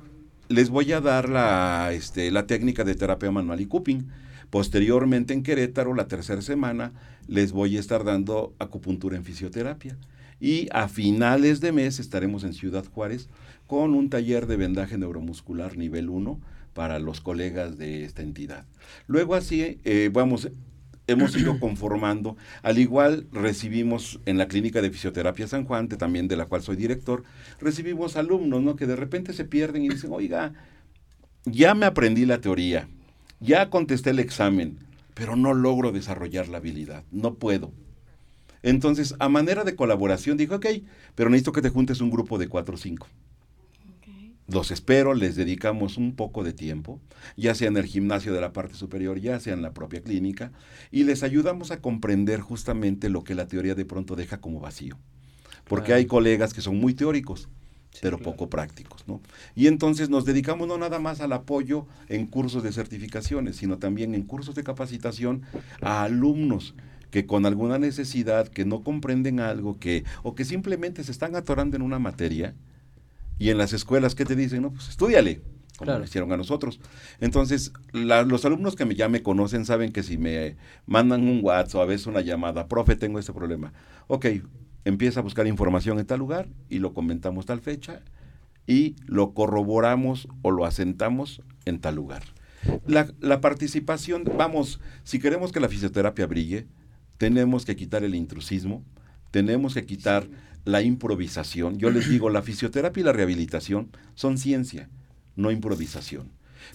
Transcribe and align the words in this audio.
les 0.49 0.71
voy 0.71 0.93
a 0.93 1.03
dar 1.03 1.29
la, 1.29 1.91
este, 1.93 2.31
la 2.31 2.47
técnica 2.47 2.85
de 2.85 2.95
terapia 2.95 3.31
manual 3.31 3.61
y 3.61 3.67
cupping 3.67 4.07
Posteriormente 4.55 5.35
en 5.35 5.43
Querétaro, 5.43 5.95
la 5.95 6.07
tercera 6.07 6.41
semana, 6.41 6.93
les 7.29 7.53
voy 7.53 7.77
a 7.77 7.81
estar 7.81 8.05
dando 8.05 8.55
acupuntura 8.59 9.17
en 9.17 9.25
fisioterapia. 9.25 9.97
Y 10.41 10.69
a 10.73 10.89
finales 10.89 11.61
de 11.61 11.73
mes 11.73 12.01
estaremos 12.01 12.45
en 12.45 12.55
Ciudad 12.55 12.85
Juárez 12.85 13.29
con 13.67 13.95
un 13.95 14.11
taller 14.11 14.47
de 14.47 14.57
vendaje 14.57 14.99
neuromuscular 14.99 15.77
nivel 15.77 16.11
1 16.11 16.41
para 16.75 16.99
los 16.99 17.21
colegas 17.21 17.79
de 17.79 18.05
esta 18.05 18.23
entidad. 18.23 18.67
Luego 19.07 19.37
así, 19.37 19.79
eh, 19.85 20.11
vamos, 20.13 20.51
hemos 21.07 21.37
ido 21.37 21.59
conformando. 21.61 22.37
Al 22.63 22.79
igual 22.79 23.27
recibimos 23.33 24.21
en 24.27 24.39
la 24.39 24.49
clínica 24.49 24.83
de 24.83 24.91
fisioterapia 24.91 25.47
San 25.47 25.65
Juan, 25.65 25.89
también 25.89 26.29
de 26.29 26.37
la 26.37 26.47
cual 26.47 26.63
soy 26.63 26.77
director, 26.77 27.23
recibimos 27.61 28.17
alumnos 28.17 28.63
¿no? 28.63 28.77
que 28.77 28.87
de 28.87 28.97
repente 28.97 29.33
se 29.33 29.45
pierden 29.45 29.85
y 29.85 29.89
dicen, 29.89 30.11
oiga, 30.13 30.53
ya 31.47 31.75
me 31.75 31.87
aprendí 31.87 32.27
la 32.27 32.41
teoría, 32.41 32.89
ya 33.41 33.71
contesté 33.71 34.11
el 34.11 34.19
examen, 34.19 34.79
pero 35.15 35.37
no 35.37 35.55
logro 35.55 35.93
desarrollar 35.93 36.49
la 36.49 36.59
habilidad, 36.59 37.05
no 37.11 37.35
puedo. 37.35 37.73
Entonces, 38.63 39.15
a 39.19 39.29
manera 39.29 39.65
de 39.65 39.77
colaboración, 39.77 40.37
dijo, 40.37 40.57
ok, 40.57 40.67
pero 41.15 41.31
necesito 41.31 41.53
que 41.53 41.63
te 41.63 41.71
juntes 41.71 42.01
un 42.01 42.11
grupo 42.11 42.39
de 42.39 42.49
cuatro 42.49 42.75
o 42.75 42.79
cinco. 42.79 43.09
Los 44.47 44.71
espero, 44.71 45.15
les 45.15 45.37
dedicamos 45.37 45.97
un 45.97 46.15
poco 46.17 46.45
de 46.45 46.53
tiempo, 46.53 47.01
ya 47.37 47.55
sea 47.55 47.69
en 47.69 47.79
el 47.79 47.87
gimnasio 47.87 48.35
de 48.35 48.43
la 48.43 48.53
parte 48.53 48.75
superior, 48.75 49.19
ya 49.19 49.41
sea 49.41 49.55
en 49.55 49.63
la 49.63 49.73
propia 49.73 50.03
clínica, 50.03 50.53
y 50.91 51.05
les 51.05 51.23
ayudamos 51.23 51.71
a 51.71 51.81
comprender 51.81 52.41
justamente 52.41 53.09
lo 53.09 53.25
que 53.25 53.35
la 53.35 53.49
teoría 53.49 53.75
de 53.75 53.87
pronto 53.87 54.17
deja 54.17 54.41
como 54.41 54.61
vacío. 54.61 54.99
Porque 55.67 55.95
hay 55.95 56.05
colegas 56.05 56.53
que 56.53 56.61
son 56.61 56.79
muy 56.79 56.93
teóricos, 56.93 57.49
pero 58.01 58.19
poco 58.19 58.49
prácticos, 58.49 59.05
¿no? 59.07 59.21
Y 59.55 59.67
entonces 59.67 60.11
nos 60.11 60.25
dedicamos 60.25 60.69
no 60.69 60.79
nada 60.79 60.99
más 60.99 61.21
al 61.21 61.33
apoyo 61.33 61.87
en 62.09 62.27
cursos 62.27 62.63
de 62.63 62.73
certificaciones, 62.73 63.57
sino 63.57 63.79
también 63.79 64.15
en 64.15 64.23
cursos 64.23 64.55
de 64.55 64.65
capacitación 64.65 65.43
a 65.81 66.05
alumnos 66.05 66.75
que 67.11 67.27
con 67.27 67.47
alguna 67.47 67.79
necesidad, 67.79 68.49
que 68.49 68.65
no 68.65 68.83
comprenden 68.83 69.39
algo, 69.39 69.79
que 69.79 70.05
o 70.23 70.35
que 70.35 70.45
simplemente 70.45 71.05
se 71.05 71.13
están 71.13 71.37
atorando 71.37 71.77
en 71.77 71.83
una 71.83 72.01
materia 72.01 72.55
y 73.39 73.51
en 73.51 73.59
las 73.59 73.73
escuelas 73.73 74.15
que 74.15 74.25
te 74.25 74.35
dicen, 74.35 74.63
no, 74.63 74.73
pues 74.73 74.89
estudiale, 74.89 75.41
como 75.77 75.93
lo 75.93 76.05
hicieron 76.05 76.33
a 76.33 76.37
nosotros. 76.37 76.81
Entonces, 77.21 77.73
los 77.93 78.45
alumnos 78.45 78.75
que 78.77 78.85
me, 78.85 78.95
ya 78.95 79.09
me 79.09 79.23
conocen 79.23 79.65
saben 79.65 79.93
que 79.93 80.03
si 80.03 80.19
me 80.19 80.57
mandan 80.87 81.29
un 81.29 81.41
WhatsApp 81.43 81.77
o 81.77 81.83
a 81.83 81.87
veces 81.87 82.07
una 82.07 82.21
llamada, 82.21 82.69
profe, 82.69 82.97
tengo 82.97 83.19
este 83.19 83.33
problema. 83.33 83.73
Ok, 84.07 84.27
empieza 84.85 85.21
a 85.21 85.23
buscar 85.23 85.47
información 85.47 85.99
en 85.99 86.07
tal 86.07 86.19
lugar 86.19 86.49
y 86.69 86.79
lo 86.79 86.95
comentamos 86.95 87.47
tal 87.47 87.61
fecha 87.61 88.03
y 88.67 88.97
lo 89.07 89.35
corroboramos 89.35 90.29
o 90.43 90.51
lo 90.51 90.65
asentamos 90.65 91.43
en 91.65 91.81
tal 91.81 91.97
lugar. 91.97 92.23
La, 92.87 93.09
la 93.21 93.41
participación, 93.41 94.25
vamos, 94.39 94.81
si 95.03 95.19
queremos 95.19 95.53
que 95.53 95.61
la 95.61 95.69
fisioterapia 95.69 96.27
brille, 96.27 96.67
tenemos 97.19 97.65
que 97.65 97.77
quitar 97.77 98.05
el 98.05 98.15
intrusismo, 98.15 98.83
tenemos 99.31 99.75
que 99.75 99.85
quitar 99.85 100.29
la 100.65 100.83
improvisación. 100.83 101.79
Yo 101.79 101.91
les 101.91 102.09
digo, 102.09 102.31
la 102.31 102.43
fisioterapia 102.43 103.01
y 103.01 103.05
la 103.05 103.13
rehabilitación 103.13 103.91
son 104.15 104.39
ciencia, 104.39 104.89
no 105.37 105.51
improvisación. 105.51 106.31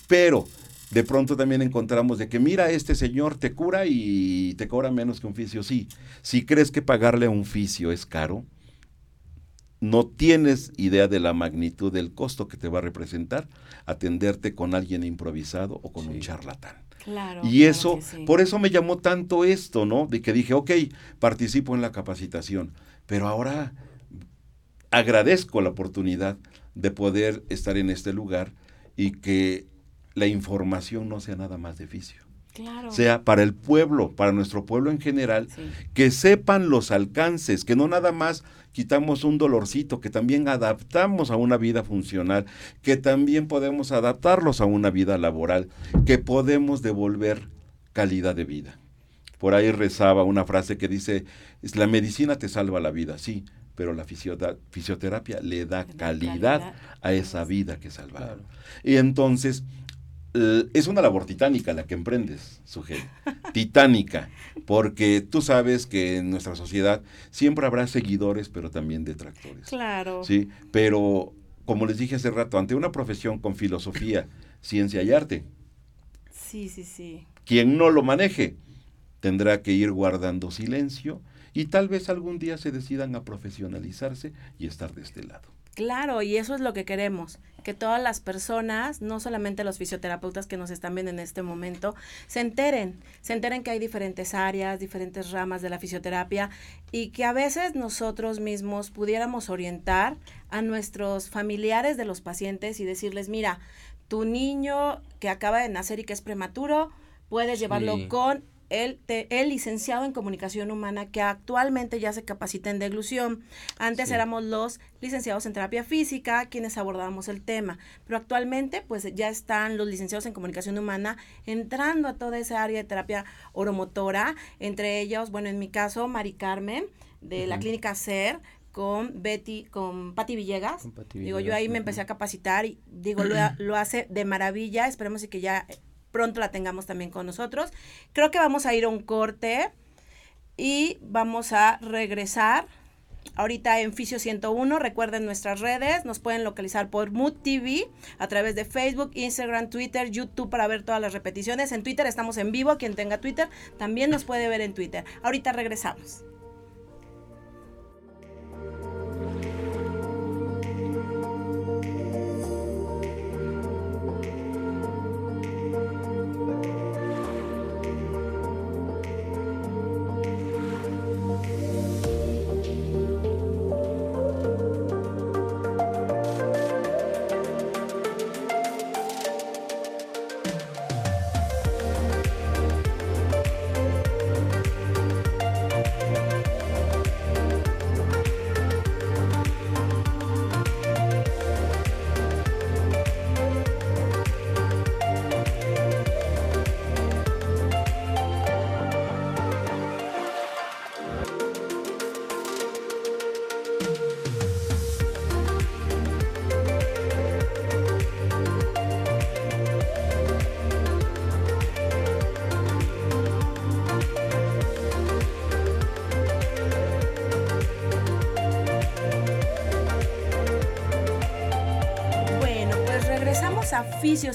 Pero 0.07 0.45
de 0.92 1.04
pronto 1.04 1.36
también 1.36 1.62
encontramos 1.62 2.18
de 2.18 2.30
que 2.30 2.40
mira, 2.40 2.72
este 2.72 2.96
señor 2.96 3.38
te 3.38 3.54
cura 3.54 3.86
y 3.86 4.56
te 4.56 4.68
cobra 4.68 4.92
menos 4.92 5.20
que 5.20 5.28
un 5.28 5.36
fisio. 5.36 5.64
Sí, 5.64 5.88
si 6.22 6.46
crees 6.46 6.72
que 6.72 6.82
pagarle 6.82 7.28
a 7.28 7.30
un 7.30 7.46
fisio 7.46 7.92
es 7.92 8.06
caro, 8.06 8.46
no 9.82 10.08
tienes 10.08 10.72
idea 10.78 11.08
de 11.08 11.20
la 11.20 11.34
magnitud 11.34 11.92
del 11.92 12.14
costo 12.14 12.48
que 12.48 12.58
te 12.58 12.68
va 12.68 12.80
a 12.80 12.82
representar 12.82 13.48
atenderte 13.86 14.54
con 14.54 14.76
alguien 14.76 15.04
improvisado 15.04 15.80
o 15.84 15.94
con 15.94 16.08
un 16.08 16.20
charlatán. 16.20 16.76
Claro, 17.04 17.42
y 17.46 17.64
eso, 17.64 18.00
por 18.26 18.42
eso 18.42 18.60
me 18.60 18.70
llamó 18.70 18.98
tanto 18.98 19.46
esto, 19.46 19.86
¿no? 19.86 20.06
De 20.06 20.22
que 20.22 20.34
dije, 20.34 20.54
ok, 20.54 20.72
participo 21.18 21.74
en 21.74 21.82
la 21.82 21.94
capacitación, 21.94 22.74
pero 23.06 23.28
ahora 23.28 23.74
agradezco 24.92 25.62
la 25.62 25.70
oportunidad 25.70 26.38
de 26.76 26.92
poder 26.92 27.44
estar 27.48 27.78
en 27.78 27.90
este 27.90 28.12
lugar 28.12 28.52
y 28.98 29.12
que 29.12 29.66
la 30.20 30.28
información 30.28 31.09
no 31.09 31.20
sea 31.20 31.36
nada 31.36 31.57
más 31.57 31.78
de 31.78 31.86
vicio. 31.86 32.22
Claro. 32.53 32.91
Sea 32.91 33.24
para 33.24 33.43
el 33.43 33.53
pueblo, 33.53 34.15
para 34.15 34.32
nuestro 34.32 34.65
pueblo 34.65 34.91
en 34.91 34.99
general, 34.99 35.47
que 35.93 36.11
sepan 36.11 36.70
los 36.70 36.91
alcances, 36.91 37.63
que 37.63 37.76
no 37.76 37.88
nada 37.88 38.11
más 38.11 38.43
quitamos 38.72 39.24
un 39.24 39.38
dolorcito, 39.38 39.99
que 39.99 40.09
también 40.09 40.47
adaptamos 40.47 41.32
a 41.32 41.36
una 41.36 41.57
vida 41.57 41.84
funcional, 41.84 42.45
que 42.82 42.97
también 42.97 43.47
podemos 43.47 43.91
adaptarlos 43.91 44.61
a 44.61 44.65
una 44.65 44.89
vida 44.89 45.17
laboral, 45.17 45.70
que 46.05 46.17
podemos 46.17 46.82
devolver 46.82 47.49
calidad 47.93 48.36
de 48.36 48.45
vida. 48.45 48.80
Por 49.38 49.53
ahí 49.53 49.72
rezaba 49.72 50.24
una 50.24 50.43
frase 50.45 50.78
que 50.78 50.88
dice, 50.88 51.26
la 51.76 51.88
medicina 51.88 52.36
te 52.36 52.49
salva 52.49 52.80
la 52.80 52.91
vida, 52.91 53.17
sí, 53.17 53.45
pero 53.76 53.93
la 53.93 54.03
fisioterapia 54.03 55.39
le 55.41 55.65
da 55.65 55.86
calidad, 55.86 56.74
a 57.01 57.13
esa 57.13 57.45
vida 57.45 57.80
que 57.80 57.89
salvaron. 57.89 58.41
Y 58.84 58.97
entonces, 58.97 59.63
es 60.34 60.88
una 60.88 61.01
labor 61.01 61.25
titánica 61.25 61.73
la 61.73 61.86
que 61.86 61.95
emprendes, 61.95 62.61
sujeto. 62.65 63.05
titánica. 63.53 64.30
Porque 64.65 65.21
tú 65.21 65.41
sabes 65.41 65.86
que 65.88 66.17
en 66.17 66.30
nuestra 66.30 66.55
sociedad 66.55 67.01
siempre 67.32 67.65
habrá 67.65 67.88
seguidores, 67.88 68.49
pero 68.49 68.69
también 68.69 69.05
detractores. 69.05 69.67
Claro. 69.67 70.23
Sí, 70.23 70.49
pero 70.71 71.34
como 71.65 71.86
les 71.86 71.97
dije 71.97 72.15
hace 72.15 72.32
rato, 72.32 72.57
ante 72.57 72.75
una 72.75 72.91
profesión 72.91 73.39
con 73.39 73.55
filosofía, 73.55 74.27
ciencia 74.61 75.03
y 75.03 75.11
arte. 75.11 75.43
Sí, 76.32 76.69
sí, 76.69 76.84
sí. 76.84 77.25
Quien 77.45 77.77
no 77.77 77.89
lo 77.89 78.03
maneje 78.03 78.55
tendrá 79.19 79.61
que 79.61 79.71
ir 79.71 79.91
guardando 79.91 80.51
silencio 80.51 81.21
y 81.53 81.65
tal 81.65 81.88
vez 81.88 82.09
algún 82.09 82.39
día 82.39 82.57
se 82.57 82.71
decidan 82.71 83.15
a 83.15 83.23
profesionalizarse 83.23 84.34
y 84.57 84.67
estar 84.67 84.93
de 84.93 85.01
este 85.01 85.23
lado. 85.23 85.49
Claro, 85.76 86.22
y 86.22 86.38
eso 86.38 86.55
es 86.55 86.61
lo 86.61 86.74
que 86.74 86.84
queremos, 86.84 87.39
que 87.63 87.74
todas 87.74 88.01
las 88.01 88.20
personas, 88.20 89.01
no 89.01 89.20
solamente 89.20 89.63
los 89.63 89.78
fisioterapeutas 89.78 90.45
que 90.45 90.57
nos 90.57 90.72
están 90.72 90.95
viendo 90.95 91.11
en 91.11 91.20
este 91.20 91.41
momento, 91.41 91.95
se 92.28 92.41
enteren, 92.41 92.99
se 93.22 93.34
enteren 93.34 93.63
que 93.63 93.72
hay 93.72 93.80
diferentes 93.80 94.34
áreas, 94.34 94.80
diferentes 94.80 95.32
ramas 95.32 95.61
de 95.61 95.70
la 95.70 95.80
fisioterapia 95.80 96.49
y 96.91 97.09
que 97.09 97.24
a 97.24 97.34
veces 97.34 97.76
nosotros 97.76 98.39
mismos 98.39 98.89
pudiéramos 98.91 99.49
orientar 99.49 100.17
a 100.49 100.61
nuestros 100.61 101.30
familiares 101.30 101.95
de 101.95 102.05
los 102.05 102.22
pacientes 102.22 102.80
y 102.80 102.86
decirles, 102.86 103.30
mira, 103.30 103.59
tu 104.07 104.26
niño 104.26 105.01
que 105.20 105.30
acaba 105.30 105.61
de 105.61 105.70
nacer 105.70 105.99
y 105.99 106.03
que 106.03 106.13
es 106.13 106.22
prematuro, 106.22 106.91
puedes 107.30 107.59
llevarlo 107.59 108.09
con 108.09 108.43
el, 108.70 108.99
el, 109.07 109.49
licenciado 109.49 110.05
en 110.05 110.11
comunicación 110.11 110.72
humana 110.72 111.07
que 111.07 111.22
actualmente 111.22 111.99
ya 111.99 112.13
se 112.13 112.24
capacita 112.24 112.70
en 112.70 112.80
deglución. 112.80 113.43
Antes 113.78 114.11
éramos 114.11 114.43
los 114.43 114.80
licenciados 115.01 115.45
en 115.45 115.53
terapia 115.53 115.84
física 115.84 116.45
quienes 116.47 116.78
abordábamos 116.78 117.28
el 117.28 117.41
tema, 117.41 117.80
pero 118.05 118.17
actualmente 118.17 118.82
pues 118.82 119.07
ya 119.15 119.30
están 119.30 119.78
los 119.78 119.88
licenciados 119.88 120.26
en 120.26 120.34
comunicación 120.34 120.78
humana 120.78 121.17
entrando 121.45 122.07
a 122.07 122.13
toda 122.13 122.38
esa 122.38 122.63
área 122.63 122.78
de 122.78 122.84
terapia 122.84 123.26
oromotora, 123.53 124.36
entre 124.59 125.01
ellos, 125.01 125.32
bueno, 125.32 125.49
en 125.49 125.59
mi 125.59 125.70
caso, 125.70 126.07
Mari 126.07 126.34
Carmen 126.34 126.86
de 127.22 127.47
la 127.47 127.59
clínica 127.59 127.95
CER, 127.95 128.39
con 128.72 129.22
Betty, 129.22 129.65
con 129.65 130.15
Patti 130.15 130.36
Villegas. 130.36 130.88
digo, 131.13 131.39
yo 131.39 131.53
ahí 131.53 131.70
me 131.70 131.80
empecé 131.80 132.01
a 132.01 132.05
capacitar 132.05 132.65
y 132.65 132.80
digo, 132.86 133.24
lo, 133.24 133.36
lo 133.57 133.76
hace 133.76 134.07
de 134.09 134.26
maravilla. 134.26 134.88
Esperemos 134.88 135.24
y 135.24 135.28
que 135.28 135.41
ya 135.41 135.65
pronto 136.12 136.39
la 136.39 136.51
tengamos 136.51 136.86
también 136.86 137.12
con 137.12 137.26
nosotros. 137.26 137.72
Creo 138.14 138.32
que 138.32 138.39
vamos 138.39 138.66
a 138.66 138.74
ir 138.74 138.86
a 138.86 138.89
un 138.89 139.01
corte 139.01 139.72
y 140.57 140.97
vamos 141.01 141.53
a 141.53 141.78
regresar. 141.78 142.68
Ahorita 143.36 143.80
en 143.80 143.93
Fisio 143.93 144.20
101, 144.20 144.80
recuerden 144.80 145.26
nuestras 145.26 145.60
redes, 145.60 146.03
nos 146.03 146.20
pueden 146.20 146.43
localizar 146.43 146.89
por 146.89 147.12
Mood 147.12 147.34
TV 147.43 147.88
a 148.18 148.28
través 148.28 148.55
de 148.55 148.66
Facebook, 148.66 149.12
Instagram, 149.14 149.70
Twitter, 149.70 150.10
YouTube 150.10 150.49
para 150.49 150.68
ver 150.68 150.84
todas 150.84 150.99
las 150.99 151.14
repeticiones. 151.14 151.72
En 151.72 151.84
Twitter 151.84 152.05
estamos 152.05 152.38
en 152.38 152.51
vivo, 152.51 152.78
quien 152.78 152.95
tenga 152.95 153.20
Twitter 153.20 153.49
también 153.78 154.10
nos 154.10 154.24
puede 154.24 154.49
ver 154.49 154.62
en 154.62 154.74
Twitter. 154.74 155.05
Ahorita 155.22 155.53
regresamos. 155.53 156.24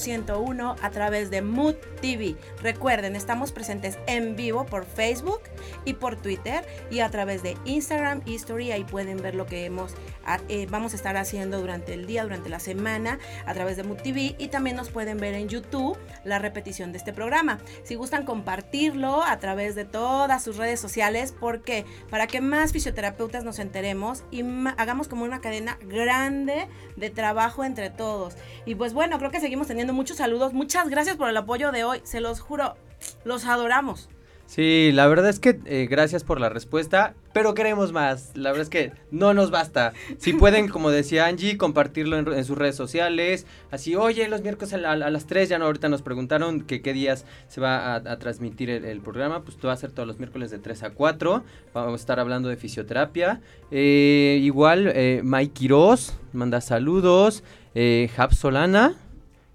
101 0.05 0.77
a 0.83 0.91
través 0.91 1.31
de 1.31 1.41
Mood 1.41 1.77
TV. 2.03 2.37
Recuerden, 2.63 3.17
estamos 3.17 3.53
presentes 3.53 3.99
en 4.07 4.37
vivo 4.37 4.67
por 4.67 4.85
Facebook 4.85 5.41
y 5.87 5.95
por 5.95 6.17
Twitter 6.17 6.65
y 6.91 7.01
a 7.01 7.11
través 7.11 7.43
de 7.43 7.57
Instagram 7.65 8.21
History. 8.27 8.71
Ahí 8.71 8.85
pueden 8.85 9.23
ver 9.23 9.35
lo 9.35 9.47
que 9.47 9.65
hemos, 9.65 9.95
eh, 10.49 10.66
vamos 10.70 10.93
a 10.93 10.97
estar 10.97 11.16
haciendo 11.16 11.61
durante 11.61 11.95
el 11.95 12.07
día, 12.07 12.22
durante 12.22 12.49
la 12.49 12.61
semana 12.61 13.18
a 13.47 13.55
través 13.55 13.77
de 13.77 13.83
Mood 13.83 13.99
TV 13.99 14.35
y 14.39 14.49
también 14.49 14.77
nos 14.77 14.91
pueden 14.91 15.18
ver 15.18 15.35
en 15.35 15.49
YouTube 15.49 15.99
la 16.25 16.39
repetición 16.39 16.93
de 16.93 16.99
este 16.99 17.12
programa. 17.12 17.59
Si 17.83 17.95
gustan 17.95 18.25
compartirlo 18.25 19.22
a 19.22 19.39
través 19.39 19.75
de 19.75 19.85
todas 19.85 20.43
sus 20.43 20.57
redes 20.57 20.81
sociales, 20.81 21.35
porque 21.39 21.85
para 22.11 22.27
que 22.27 22.41
más 22.41 22.72
fisioterapeutas 22.72 23.45
nos 23.45 23.59
enteremos 23.59 24.25
y 24.31 24.43
hagamos 24.77 25.09
como 25.09 25.25
una 25.25 25.41
cadena 25.41 25.79
grande 25.83 26.68
de 26.97 27.11
trabajo 27.11 27.64
entre 27.64 27.91
todos. 27.91 28.35
Y 28.64 28.75
pues 28.75 28.93
bueno, 28.93 29.18
creo 29.18 29.31
que 29.31 29.41
seguimos 29.41 29.66
teniendo 29.66 29.93
muchos 29.93 30.18
saludos. 30.18 30.53
Muchas 30.53 30.89
gracias 30.89 31.16
por 31.16 31.29
el 31.29 31.37
apoyo 31.37 31.72
de 31.72 31.85
hoy. 31.85 32.01
Se 32.05 32.20
los 32.20 32.41
juro, 32.41 32.77
los 33.25 33.47
adoramos. 33.47 34.09
Sí, 34.47 34.90
la 34.92 35.07
verdad 35.07 35.30
es 35.30 35.40
que 35.40 35.59
eh, 35.64 35.86
gracias 35.90 36.22
por 36.22 36.38
la 36.38 36.49
respuesta, 36.49 37.14
pero 37.32 37.55
queremos 37.55 37.92
más. 37.92 38.30
La 38.34 38.51
verdad 38.51 38.62
es 38.62 38.68
que 38.68 38.92
no 39.11 39.34
nos 39.34 39.51
basta. 39.51 39.95
Si 40.18 40.32
pueden, 40.32 40.68
como 40.68 40.90
decía 40.90 41.26
Angie, 41.26 41.57
compartirlo 41.57 42.18
en, 42.18 42.45
sus 42.45 42.57
redes 42.57 42.76
sociales. 42.76 43.47
Así, 43.70 43.97
oye, 43.97 44.28
los 44.28 44.42
miércoles 44.42 44.72
a, 44.74 44.97
las 44.97 45.26
3, 45.26 45.49
ya 45.49 45.59
no, 45.59 45.64
ahorita 45.64 45.88
nos 45.88 46.03
preguntaron 46.03 46.61
que 46.61 46.82
qué 46.82 46.92
días 46.92 47.24
se 47.49 47.61
va 47.61 47.97
a, 47.97 48.18
transmitir 48.18 48.70
el, 48.70 49.01
programa. 49.01 49.42
Pues 49.42 49.57
va 49.64 49.72
a 49.72 49.76
ser 49.76 49.92
todos 49.92 50.07
los 50.07 50.18
miércoles 50.18 50.51
de 50.51 50.59
3 50.59 50.84
a 50.84 50.90
4. 50.90 51.42
Vamos 51.72 51.92
a 51.92 51.97
estar 51.97 52.20
hablando 52.20 52.49
de 52.49 52.57
fisioterapia. 52.57 53.40
Eh, 53.70 54.38
igual, 54.42 54.92
eh, 54.95 55.22
Mike 55.24 55.53
Quiroz 55.55 56.14
manda 56.32 56.61
saludos. 56.61 57.42
Eh, 57.74 58.09
Solana 58.30 58.95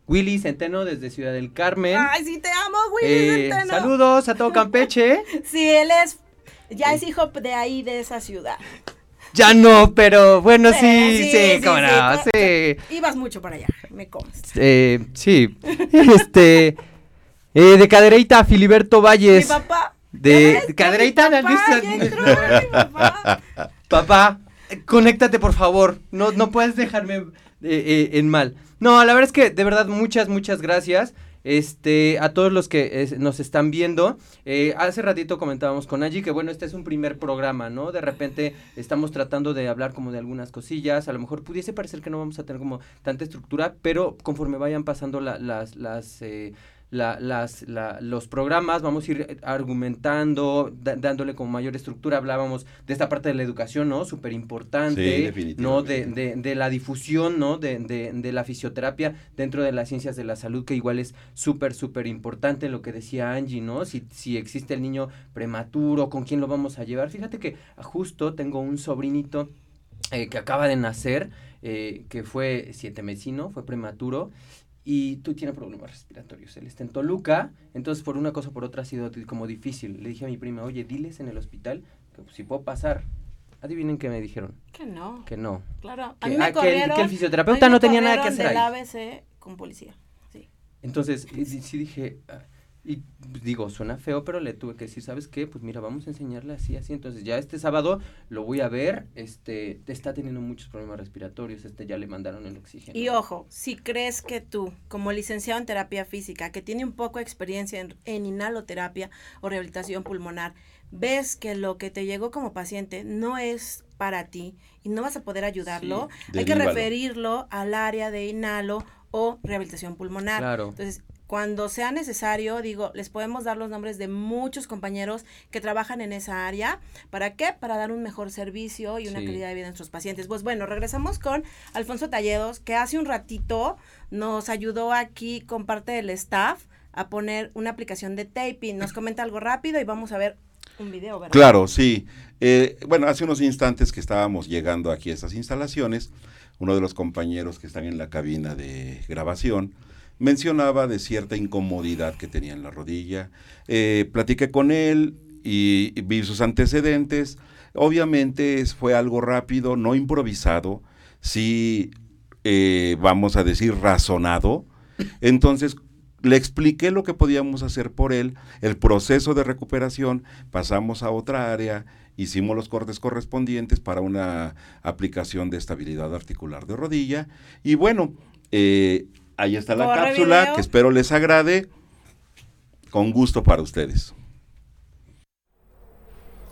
Willy 0.09 0.39
Centeno 0.39 0.83
desde 0.85 1.09
Ciudad 1.11 1.31
del 1.31 1.53
Carmen. 1.53 1.95
Ay, 1.97 2.25
sí 2.25 2.39
te 2.39 2.49
amo, 2.51 2.77
Willy 3.01 3.13
Eh, 3.13 3.49
Centeno. 3.51 3.73
saludos 3.73 4.27
a 4.27 4.35
todo 4.35 4.51
Campeche. 4.51 5.23
Sí, 5.45 5.69
él 5.69 5.89
es, 6.03 6.17
ya 6.69 6.93
es 6.93 7.03
hijo 7.03 7.27
de 7.27 7.53
ahí, 7.53 7.83
de 7.83 7.99
esa 7.99 8.19
ciudad. 8.19 8.57
ya 9.33 9.53
no, 9.53 9.93
pero 9.93 10.41
bueno, 10.41 10.71
sí, 10.73 10.79
Eh, 10.83 11.17
sí, 11.17 11.23
sí, 11.31 11.55
sí, 11.57 11.63
cómo 11.63 11.77
sí, 11.77 11.83
no, 11.83 12.23
sí. 12.33 12.95
Ibas 12.95 13.15
mucho 13.15 13.41
para 13.41 13.55
allá, 13.57 13.67
me 13.91 14.09
consta. 14.09 14.49
Eh, 14.55 15.05
sí. 15.13 15.55
Este. 15.93 16.75
eh, 17.53 17.61
de 17.77 17.87
Cadereyta, 17.87 18.43
Filiberto 18.45 18.97
Mi 18.97 19.03
Valles. 19.05 19.45
papá. 19.47 19.93
De, 20.11 20.63
de 20.63 20.63
mi 20.67 20.73
papá, 20.73 21.77
entró 21.83 22.21
mi 22.23 22.65
papá. 22.71 23.41
Papá, 23.87 24.39
eh, 24.71 24.81
conéctate 24.85 25.37
por 25.39 25.53
favor. 25.53 25.99
No, 26.11 26.31
no 26.31 26.49
puedes 26.51 26.75
dejarme 26.75 27.25
eh, 27.61 28.09
eh, 28.13 28.19
en 28.19 28.29
mal. 28.29 28.55
No, 28.79 29.03
la 29.03 29.13
verdad 29.13 29.27
es 29.27 29.31
que 29.33 29.49
de 29.49 29.63
verdad 29.63 29.87
muchas, 29.87 30.29
muchas 30.29 30.61
gracias. 30.61 31.13
Este, 31.45 32.19
a 32.19 32.33
todos 32.33 32.51
los 32.51 32.67
que 32.67 33.15
nos 33.17 33.39
están 33.39 33.71
viendo. 33.71 34.17
Eh, 34.43 34.73
hace 34.77 35.01
ratito 35.01 35.37
comentábamos 35.37 35.87
con 35.87 36.03
Angie 36.03 36.21
que 36.21 36.31
bueno, 36.31 36.51
este 36.51 36.65
es 36.65 36.73
un 36.73 36.83
primer 36.83 37.17
programa, 37.17 37.69
¿no? 37.69 37.93
De 37.93 38.01
repente 38.01 38.55
estamos 38.75 39.11
tratando 39.11 39.53
de 39.53 39.69
hablar 39.69 39.93
como 39.93 40.11
de 40.11 40.17
algunas 40.19 40.51
cosillas. 40.51 41.07
A 41.07 41.13
lo 41.13 41.19
mejor 41.19 41.43
pudiese 41.43 41.71
parecer 41.71 42.01
que 42.01 42.09
no 42.09 42.19
vamos 42.19 42.39
a 42.39 42.43
tener 42.45 42.59
como 42.59 42.81
tanta 43.03 43.23
estructura, 43.23 43.73
pero 43.81 44.17
conforme 44.21 44.57
vayan 44.57 44.83
pasando 44.83 45.21
la- 45.21 45.39
las, 45.39 45.77
la- 46.91 47.19
las, 47.19 47.67
la- 47.67 47.99
los 48.01 48.27
programas, 48.27 48.81
vamos 48.81 49.07
a 49.07 49.11
ir 49.11 49.39
argumentando, 49.43 50.71
da- 50.81 50.95
dándole 50.95 51.35
como 51.35 51.51
mayor 51.51 51.75
estructura. 51.75 52.17
Hablábamos 52.17 52.65
de 52.87 52.93
esta 52.93 53.09
parte 53.09 53.29
de 53.29 53.35
la 53.35 53.43
educación, 53.43 53.89
¿no? 53.89 54.05
Súper 54.05 54.31
Sí, 54.31 54.35
importante, 54.35 55.01
definitivamente. 55.01 55.61
¿no? 55.61 55.83
De, 55.83 56.05
de, 56.05 56.35
de 56.35 56.55
la 56.55 56.69
difusión, 56.69 57.39
¿no? 57.39 57.57
De, 57.57 57.79
de, 57.79 58.11
de 58.13 58.31
la 58.31 58.43
fisioterapia 58.43 59.15
dentro 59.37 59.63
de 59.63 59.71
las 59.71 59.87
ciencias 59.89 60.15
de 60.15 60.23
la 60.23 60.35
salud, 60.35 60.65
que 60.65 60.75
igual 60.75 60.99
es 60.99 61.13
súper, 61.33 61.73
súper 61.73 62.07
importante 62.07 62.69
lo 62.69 62.81
que 62.81 62.91
decía 62.91 63.33
Angie, 63.33 63.61
¿no? 63.61 63.85
Si, 63.85 64.03
si 64.11 64.37
existe 64.37 64.73
el 64.73 64.81
niño 64.81 65.09
prematuro, 65.33 66.09
¿con 66.09 66.23
quién 66.23 66.41
lo 66.41 66.47
vamos 66.47 66.79
a 66.79 66.83
llevar? 66.83 67.09
Fíjate 67.09 67.39
que 67.39 67.55
justo 67.77 68.33
tengo 68.33 68.59
un 68.59 68.77
sobrinito 68.77 69.49
eh, 70.11 70.27
que 70.29 70.37
acaba 70.37 70.67
de 70.67 70.75
nacer, 70.75 71.29
eh, 71.61 72.05
que 72.09 72.23
fue 72.23 72.69
siete 72.73 73.03
mesino, 73.03 73.49
fue 73.51 73.65
prematuro, 73.65 74.31
y 74.91 75.17
tú 75.17 75.35
tienes 75.35 75.55
problemas 75.55 75.91
respiratorios. 75.91 76.57
Él 76.57 76.65
está 76.65 76.81
en 76.81 76.89
Toluca, 76.89 77.51
entonces 77.75 78.03
por 78.03 78.17
una 78.17 78.33
cosa 78.33 78.49
o 78.49 78.51
por 78.53 78.63
otra 78.63 78.81
ha 78.81 78.85
sido 78.85 79.11
como 79.27 79.45
difícil. 79.45 80.01
Le 80.01 80.09
dije 80.09 80.25
a 80.25 80.27
mi 80.27 80.35
prima, 80.37 80.63
oye, 80.63 80.83
diles 80.83 81.19
en 81.19 81.27
el 81.27 81.37
hospital 81.37 81.83
que 82.15 82.23
pues, 82.23 82.35
si 82.35 82.43
puedo 82.43 82.63
pasar. 82.63 83.03
Adivinen 83.61 83.99
qué 83.99 84.09
me 84.09 84.19
dijeron, 84.19 84.55
Que 84.71 84.87
no, 84.87 85.23
que 85.25 85.37
no. 85.37 85.61
claro. 85.79 86.05
A 86.05 86.15
Que- 86.21 86.29
mí 86.29 86.35
ah, 86.37 86.39
me 86.39 86.43
que 86.45 86.47
el- 86.47 86.53
corrieron. 86.55 86.95
que 86.95 87.01
el 87.03 87.09
fisioterapeuta 87.09 87.67
a 87.67 87.69
mí 87.69 87.71
me 87.71 87.75
no 87.75 87.79
tenía 87.79 88.01
nada 88.01 88.23
que 88.23 88.29
hacer 88.29 88.47
del 88.47 88.57
ahí. 88.57 88.63
ABC 88.81 89.23
con 89.37 89.57
policía. 89.57 89.95
Sí. 90.31 90.49
Entonces, 90.81 91.27
sí 91.61 91.77
dije, 91.77 92.17
ah, 92.27 92.41
y 92.89 93.03
pues, 93.29 93.43
digo, 93.43 93.69
suena 93.69 93.99
feo, 93.99 94.25
pero 94.25 94.39
le 94.39 94.53
tuve 94.53 94.75
que 94.75 94.85
decir, 94.85 95.03
¿sabes 95.03 95.27
qué? 95.27 95.45
Pues 95.45 95.63
mira, 95.63 95.79
vamos 95.79 96.07
a 96.07 96.09
enseñarle 96.09 96.53
así, 96.53 96.75
así. 96.75 96.91
Entonces, 96.91 97.23
ya 97.23 97.37
este 97.37 97.59
sábado 97.59 98.01
lo 98.29 98.43
voy 98.43 98.61
a 98.61 98.67
ver, 98.67 99.05
este, 99.13 99.79
está 99.85 100.15
teniendo 100.15 100.41
muchos 100.41 100.69
problemas 100.69 100.99
respiratorios, 100.99 101.65
este 101.65 101.85
ya 101.85 101.99
le 101.99 102.07
mandaron 102.07 102.47
el 102.47 102.57
oxígeno. 102.57 102.97
Y 102.97 103.09
ojo, 103.09 103.45
si 103.47 103.75
crees 103.75 104.23
que 104.23 104.41
tú, 104.41 104.73
como 104.87 105.11
licenciado 105.11 105.59
en 105.59 105.67
terapia 105.67 106.03
física, 106.03 106.51
que 106.51 106.63
tiene 106.63 106.83
un 106.83 106.93
poco 106.93 107.19
de 107.19 107.23
experiencia 107.23 107.79
en, 107.79 107.93
en 108.05 108.25
inhaloterapia 108.25 109.11
o 109.41 109.49
rehabilitación 109.49 110.01
pulmonar, 110.01 110.55
ves 110.89 111.35
que 111.35 111.53
lo 111.53 111.77
que 111.77 111.91
te 111.91 112.07
llegó 112.07 112.31
como 112.31 112.53
paciente 112.53 113.03
no 113.03 113.37
es 113.37 113.85
para 113.97 114.31
ti 114.31 114.55
y 114.81 114.89
no 114.89 115.03
vas 115.03 115.15
a 115.15 115.21
poder 115.21 115.45
ayudarlo, 115.45 116.09
Sí, 116.31 116.39
hay 116.39 116.45
que 116.45 116.55
referirlo 116.55 117.47
al 117.51 117.75
área 117.75 118.09
de 118.09 118.25
inhalo 118.25 118.83
o 119.11 119.37
rehabilitación 119.43 119.95
pulmonar. 119.95 120.41
Claro. 120.41 120.69
Entonces, 120.69 121.03
cuando 121.29 121.69
sea 121.69 121.91
necesario, 121.91 122.59
digo, 122.59 122.89
les 122.95 123.09
podemos 123.09 123.43
dar 123.43 123.55
los 123.55 123.69
nombres 123.69 123.99
de 123.99 124.07
muchos 124.07 124.65
compañeros 124.65 125.25
que 125.51 125.61
trabajan 125.61 126.01
en 126.01 126.11
esa 126.11 126.47
área. 126.47 126.79
¿Para 127.11 127.35
qué? 127.35 127.53
Para 127.59 127.77
dar 127.77 127.91
un 127.91 128.01
mejor 128.01 128.31
servicio 128.31 128.97
y 128.97 129.07
una 129.07 129.19
Sí. 129.19 129.27
calidad 129.27 129.49
de 129.49 129.53
vida 129.53 129.65
a 129.65 129.69
nuestros 129.69 129.91
pacientes. 129.91 130.25
Pues 130.25 130.41
bueno, 130.41 130.65
regresamos 130.65 131.19
con 131.19 131.43
Alfonso 131.73 132.09
Talledos, 132.09 132.59
que 132.59 132.73
hace 132.73 132.97
un 132.97 133.05
ratito 133.05 133.77
nos 134.09 134.49
ayudó 134.49 134.91
aquí 134.91 135.41
con 135.41 135.67
parte 135.67 135.91
del 135.91 136.09
staff 136.09 136.63
a 136.93 137.09
poner 137.09 137.51
una 137.53 137.69
aplicación 137.69 138.15
de 138.15 138.25
taping. 138.25 138.79
Nos 138.79 138.91
comenta 138.91 139.21
algo 139.21 139.39
rápido 139.39 139.79
y 139.79 139.83
vamos 139.83 140.11
a 140.11 140.17
ver 140.17 140.35
un 140.79 140.89
video, 140.89 141.19
¿verdad? 141.19 141.31
Claro, 141.31 141.67
sí. 141.67 142.07
Eh, 142.41 142.79
bueno, 142.87 143.05
hace 143.05 143.23
unos 143.23 143.39
instantes 143.39 143.91
que 143.91 143.99
estábamos 143.99 144.47
llegando 144.47 144.89
aquí 144.89 145.11
a 145.11 145.13
estas 145.13 145.35
instalaciones, 145.35 146.09
uno 146.57 146.73
de 146.73 146.81
los 146.81 146.95
compañeros 146.95 147.59
que 147.59 147.67
están 147.67 147.85
en 147.85 147.99
la 147.99 148.09
cabina 148.09 148.55
de 148.55 149.05
grabación 149.07 149.75
mencionaba 150.19 150.87
de 150.87 150.99
cierta 150.99 151.35
incomodidad 151.35 152.15
que 152.15 152.27
tenía 152.27 152.53
en 152.53 152.61
la 152.61 152.71
rodilla. 152.71 153.31
Eh, 153.67 154.09
platiqué 154.11 154.51
con 154.51 154.71
él 154.71 155.15
y, 155.43 155.99
vi 156.01 156.23
sus 156.23 156.41
antecedentes. 156.41 157.37
Obviamente 157.73 158.63
fue 158.65 158.93
algo 158.93 159.21
rápido, 159.21 159.75
no 159.75 159.95
improvisado, 159.95 160.83
sí, 161.21 161.91
eh, 162.43 162.97
vamos 162.99 163.35
a 163.35 163.43
decir, 163.43 163.75
razonado. 163.75 164.65
Entonces, 165.21 165.77
le 166.21 166.35
expliqué 166.35 166.91
lo 166.91 167.03
que 167.03 167.13
podíamos 167.13 167.63
hacer 167.63 167.91
por 167.91 168.11
él, 168.11 168.35
el 168.61 168.77
proceso 168.77 169.33
de 169.33 169.43
recuperación, 169.43 170.23
pasamos 170.51 171.03
a 171.03 171.11
otra 171.11 171.53
área, 171.53 171.85
hicimos 172.17 172.55
los 172.55 172.67
cortes 172.67 172.99
correspondientes 172.99 173.79
para 173.79 174.01
una 174.01 174.55
aplicación 174.81 175.49
de 175.49 175.57
estabilidad 175.57 176.13
articular 176.13 176.65
de 176.65 176.75
rodilla 176.75 177.29
y 177.63 177.75
bueno, 177.75 178.13
eh, 178.51 179.05
ahí 179.39 179.55
está 179.55 179.75
la 179.75 179.85
Corre 179.85 180.01
cápsula 180.01 180.41
video. 180.41 180.55
que 180.55 180.61
espero 180.61 180.91
les 180.91 181.11
agrade, 181.11 181.69
con 182.91 183.11
gusto 183.11 183.41
para 183.41 183.61
ustedes. 183.61 184.13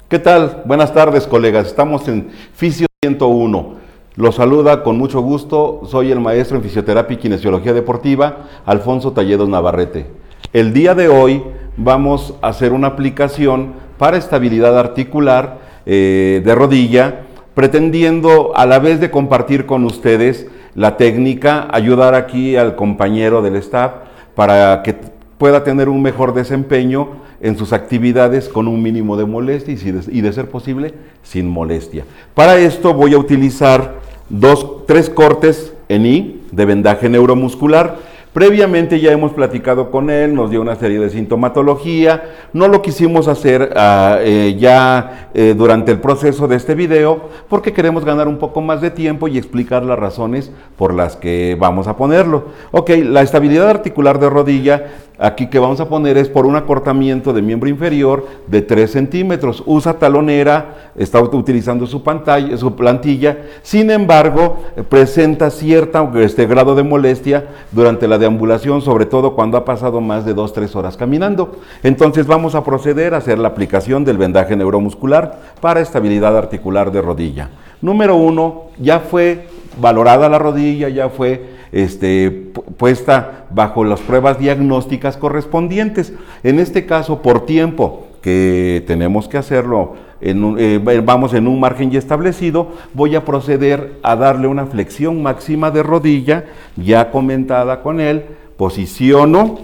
¿Qué 0.08 0.20
tal? 0.20 0.64
Buenas 0.66 0.94
tardes, 0.94 1.28
colegas. 1.28 1.68
Estamos 1.68 2.08
en 2.08 2.30
Fisio 2.54 2.88
101. 3.04 3.76
Los 4.16 4.36
saluda 4.36 4.84
con 4.84 4.98
mucho 4.98 5.20
gusto. 5.20 5.82
Soy 5.86 6.12
el 6.12 6.22
maestro 6.22 6.56
en 6.56 6.64
fisioterapia 6.64 7.16
y 7.16 7.18
kinesiología 7.18 7.74
deportiva, 7.74 8.48
Alfonso 8.66 9.12
Talledos 9.12 9.50
Navarrete. 9.50 10.06
El 10.54 10.72
día 10.72 10.96
de 10.96 11.10
hoy 11.10 11.44
vamos 11.76 12.36
a 12.42 12.48
hacer 12.48 12.72
una 12.72 12.88
aplicación 12.88 13.74
para 13.98 14.16
estabilidad 14.16 14.80
articular 14.80 15.60
eh, 15.86 16.42
de 16.44 16.56
rodilla, 16.56 17.24
pretendiendo 17.54 18.56
a 18.56 18.66
la 18.66 18.80
vez 18.80 19.02
de 19.02 19.12
compartir 19.12 19.66
con 19.66 19.84
ustedes 19.84 20.48
la 20.78 20.96
técnica, 20.96 21.68
ayudar 21.72 22.14
aquí 22.14 22.56
al 22.56 22.76
compañero 22.76 23.42
del 23.42 23.56
staff 23.56 23.94
para 24.36 24.84
que 24.84 24.96
pueda 25.40 25.64
tener 25.64 25.90
un 25.90 26.04
mejor 26.04 26.36
desempeño 26.36 27.18
en 27.42 27.58
sus 27.58 27.74
actividades 27.74 28.48
con 28.48 28.68
un 28.68 28.84
mínimo 28.84 29.18
de 29.18 29.26
molestia 29.26 29.74
y, 29.74 29.92
de, 29.92 30.22
de 30.22 30.34
ser 30.34 30.52
posible 30.52 30.94
sin 31.24 31.50
molestia. 31.50 32.06
Para 32.36 32.58
esto 32.58 32.94
voy 32.94 33.16
a 33.16 33.18
utilizar 33.18 33.96
dos, 34.30 34.86
tres 34.86 35.10
cortes 35.10 35.74
en 35.90 36.06
I 36.06 36.42
de 36.52 36.66
vendaje 36.66 37.10
neuromuscular. 37.10 37.98
Previamente 38.38 39.00
ya 39.00 39.12
hemos 39.14 39.32
platicado 39.32 39.90
con 39.90 40.12
él, 40.12 40.36
nos 40.36 40.52
dio 40.52 40.62
una 40.62 40.76
serie 40.76 41.00
de 41.00 41.10
sintomatología, 41.10 42.22
no 42.54 42.68
lo 42.68 42.84
quisimos 42.84 43.28
hacer 43.28 43.74
ah, 43.76 44.18
eh, 44.22 44.56
ya 44.60 45.30
eh, 45.34 45.56
durante 45.58 45.92
el 45.92 46.00
proceso 46.00 46.48
de 46.48 46.56
este 46.56 46.76
video 46.76 47.30
porque 47.50 47.74
queremos 47.74 48.06
ganar 48.06 48.28
un 48.28 48.38
poco 48.38 48.62
más 48.62 48.80
de 48.80 48.92
tiempo 48.92 49.28
y 49.28 49.40
explicar 49.40 49.82
las 49.82 49.98
razones 49.98 50.52
por 50.78 50.94
las 50.94 51.16
que 51.16 51.58
vamos 51.60 51.88
a 51.88 51.98
ponerlo. 51.98 52.50
Ok, 52.70 52.92
la 53.06 53.24
estabilidad 53.24 53.72
articular 53.72 54.20
de 54.20 54.30
rodilla 54.30 54.86
aquí 55.20 55.48
que 55.48 55.58
vamos 55.58 55.80
a 55.80 55.90
poner 55.90 56.16
es 56.18 56.30
por 56.30 56.46
un 56.46 56.56
acortamiento 56.56 57.34
de 57.34 57.42
miembro 57.42 57.68
inferior 57.70 58.28
de 58.46 58.62
3 58.62 58.92
centímetros. 58.92 59.64
Usa 59.66 59.94
talonera, 59.94 60.92
está 60.96 61.20
ut- 61.20 61.34
utilizando 61.34 61.88
su 61.88 62.04
pantalla, 62.04 62.56
su 62.56 62.76
plantilla, 62.76 63.38
sin 63.64 63.90
embargo, 63.90 64.64
eh, 64.76 64.84
presenta 64.88 65.50
cierta 65.50 66.08
este 66.18 66.46
grado 66.46 66.76
de 66.76 66.84
molestia 66.84 67.48
durante 67.72 68.08
la 68.08 68.20
deambulación, 68.28 68.82
sobre 68.82 69.06
todo 69.06 69.34
cuando 69.34 69.58
ha 69.58 69.64
pasado 69.66 70.02
más 70.02 70.26
de 70.26 70.36
2-3 70.36 70.76
horas 70.76 70.98
caminando. 70.98 71.58
Entonces 71.84 72.28
vamos 72.28 72.56
a 72.56 72.64
proceder 72.64 73.14
a 73.14 73.18
hacer 73.18 73.40
la 73.40 73.48
aplicación 73.48 74.04
del 74.04 74.18
vendaje 74.18 74.56
neuromuscular 74.56 75.40
para 75.62 75.80
estabilidad 75.80 76.38
articular 76.38 76.92
de 76.92 77.02
rodilla. 77.02 77.50
Número 77.82 78.16
uno, 78.16 78.64
ya 78.80 79.00
fue 79.00 79.48
valorada 79.80 80.28
la 80.28 80.40
rodilla, 80.40 80.90
ya 80.90 81.08
fue 81.10 81.56
este, 81.72 82.52
pu- 82.54 82.64
puesta 82.76 83.46
bajo 83.50 83.84
las 83.86 84.02
pruebas 84.02 84.38
diagnósticas 84.40 85.16
correspondientes. 85.16 86.12
En 86.44 86.60
este 86.60 86.86
caso, 86.86 87.22
por 87.22 87.46
tiempo 87.46 88.08
que 88.22 88.84
tenemos 88.88 89.28
que 89.30 89.38
hacerlo, 89.38 89.94
eh, 90.22 91.02
vamos 91.04 91.34
en 91.34 91.48
un 91.48 91.60
margen 91.60 91.92
ya 91.92 92.00
establecido, 92.00 92.70
voy 92.94 93.16
a 93.16 93.26
proceder 93.26 94.00
a 94.04 94.16
darle 94.16 94.48
una 94.48 94.66
flexión 94.66 95.22
máxima 95.22 95.72
de 95.72 95.84
rodilla, 95.84 96.46
ya 96.76 97.12
comentada 97.12 97.82
con 97.82 98.00
él, 98.00 98.26
posiciono. 98.58 99.60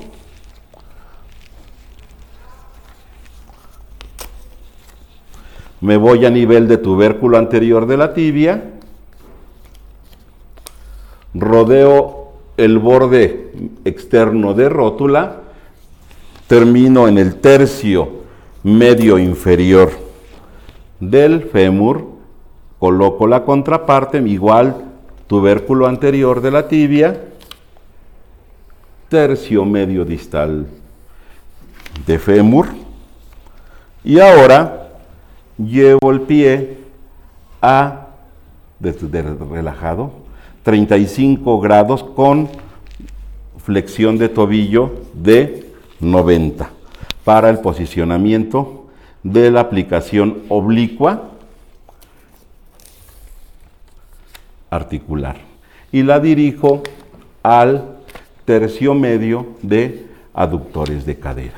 Me 5.82 5.98
voy 5.98 6.26
a 6.26 6.30
nivel 6.30 6.68
de 6.68 6.78
tubérculo 6.78 7.38
anterior 7.38 7.86
de 7.86 7.98
la 7.98 8.14
tibia 8.14 8.64
rodeo 11.34 12.34
el 12.58 12.78
borde 12.78 13.52
externo 13.86 14.54
de 14.54 14.70
rótula, 14.70 15.42
termino 16.48 17.08
en 17.08 17.18
el 17.18 17.36
tercio 17.36 18.24
medio 18.64 19.18
inferior 19.18 19.92
del 21.10 21.44
fémur, 21.44 22.08
coloco 22.80 23.28
la 23.28 23.44
contraparte, 23.44 24.18
igual 24.20 24.76
tubérculo 25.28 25.88
anterior 25.88 26.42
de 26.42 26.52
la 26.52 26.68
tibia, 26.68 27.24
tercio 29.10 29.66
medio 29.66 30.06
distal 30.06 30.68
de 32.06 32.20
fémur, 32.20 32.68
y 34.04 34.20
ahora 34.20 34.90
llevo 35.58 36.12
el 36.12 36.22
pie 36.22 36.78
a, 37.62 38.08
desde 38.80 39.22
relajado, 39.22 40.12
35 40.64 41.60
grados 41.60 42.04
con 42.04 42.50
flexión 43.58 44.18
de 44.18 44.30
tobillo 44.30 44.92
de 45.14 45.72
90 46.00 46.70
para 47.24 47.50
el 47.50 47.60
posicionamiento 47.60 48.83
de 49.24 49.50
la 49.50 49.62
aplicación 49.62 50.44
oblicua 50.50 51.30
articular. 54.70 55.38
Y 55.92 56.04
la 56.04 56.20
dirijo 56.20 56.84
al 57.42 57.98
tercio 58.46 58.94
medio 58.94 59.56
de 59.62 60.08
aductores 60.34 61.06
de 61.06 61.18
cadera. 61.18 61.56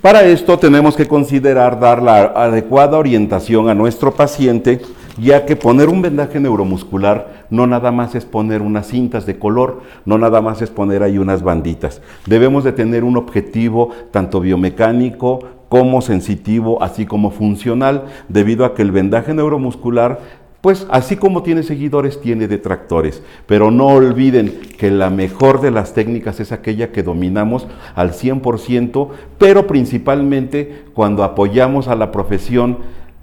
Para 0.00 0.22
esto 0.22 0.58
tenemos 0.58 0.96
que 0.96 1.06
considerar 1.06 1.78
dar 1.78 2.00
la 2.02 2.22
adecuada 2.22 2.96
orientación 2.98 3.68
a 3.68 3.74
nuestro 3.74 4.14
paciente, 4.14 4.80
ya 5.20 5.46
que 5.46 5.56
poner 5.56 5.88
un 5.88 6.02
vendaje 6.02 6.40
neuromuscular 6.40 7.46
no 7.50 7.66
nada 7.66 7.92
más 7.92 8.14
es 8.14 8.24
poner 8.24 8.62
unas 8.62 8.86
cintas 8.86 9.26
de 9.26 9.38
color, 9.38 9.82
no 10.04 10.18
nada 10.18 10.40
más 10.40 10.62
es 10.62 10.70
poner 10.70 11.02
ahí 11.02 11.18
unas 11.18 11.42
banditas. 11.42 12.00
Debemos 12.26 12.64
de 12.64 12.72
tener 12.72 13.04
un 13.04 13.16
objetivo 13.16 13.90
tanto 14.10 14.40
biomecánico 14.40 15.40
como 15.68 16.00
sensitivo, 16.00 16.82
así 16.82 17.04
como 17.04 17.30
funcional, 17.30 18.04
debido 18.28 18.64
a 18.64 18.74
que 18.74 18.82
el 18.82 18.90
vendaje 18.90 19.34
neuromuscular 19.34 20.48
pues 20.60 20.88
así 20.90 21.16
como 21.16 21.42
tiene 21.42 21.62
seguidores, 21.62 22.20
tiene 22.20 22.48
detractores. 22.48 23.22
Pero 23.46 23.70
no 23.70 23.86
olviden 23.86 24.60
que 24.76 24.90
la 24.90 25.08
mejor 25.10 25.60
de 25.60 25.70
las 25.70 25.94
técnicas 25.94 26.40
es 26.40 26.52
aquella 26.52 26.90
que 26.90 27.02
dominamos 27.02 27.68
al 27.94 28.12
100%, 28.12 29.08
pero 29.38 29.66
principalmente 29.66 30.84
cuando 30.94 31.22
apoyamos 31.22 31.86
a 31.86 31.94
la 31.94 32.10
profesión, 32.10 32.78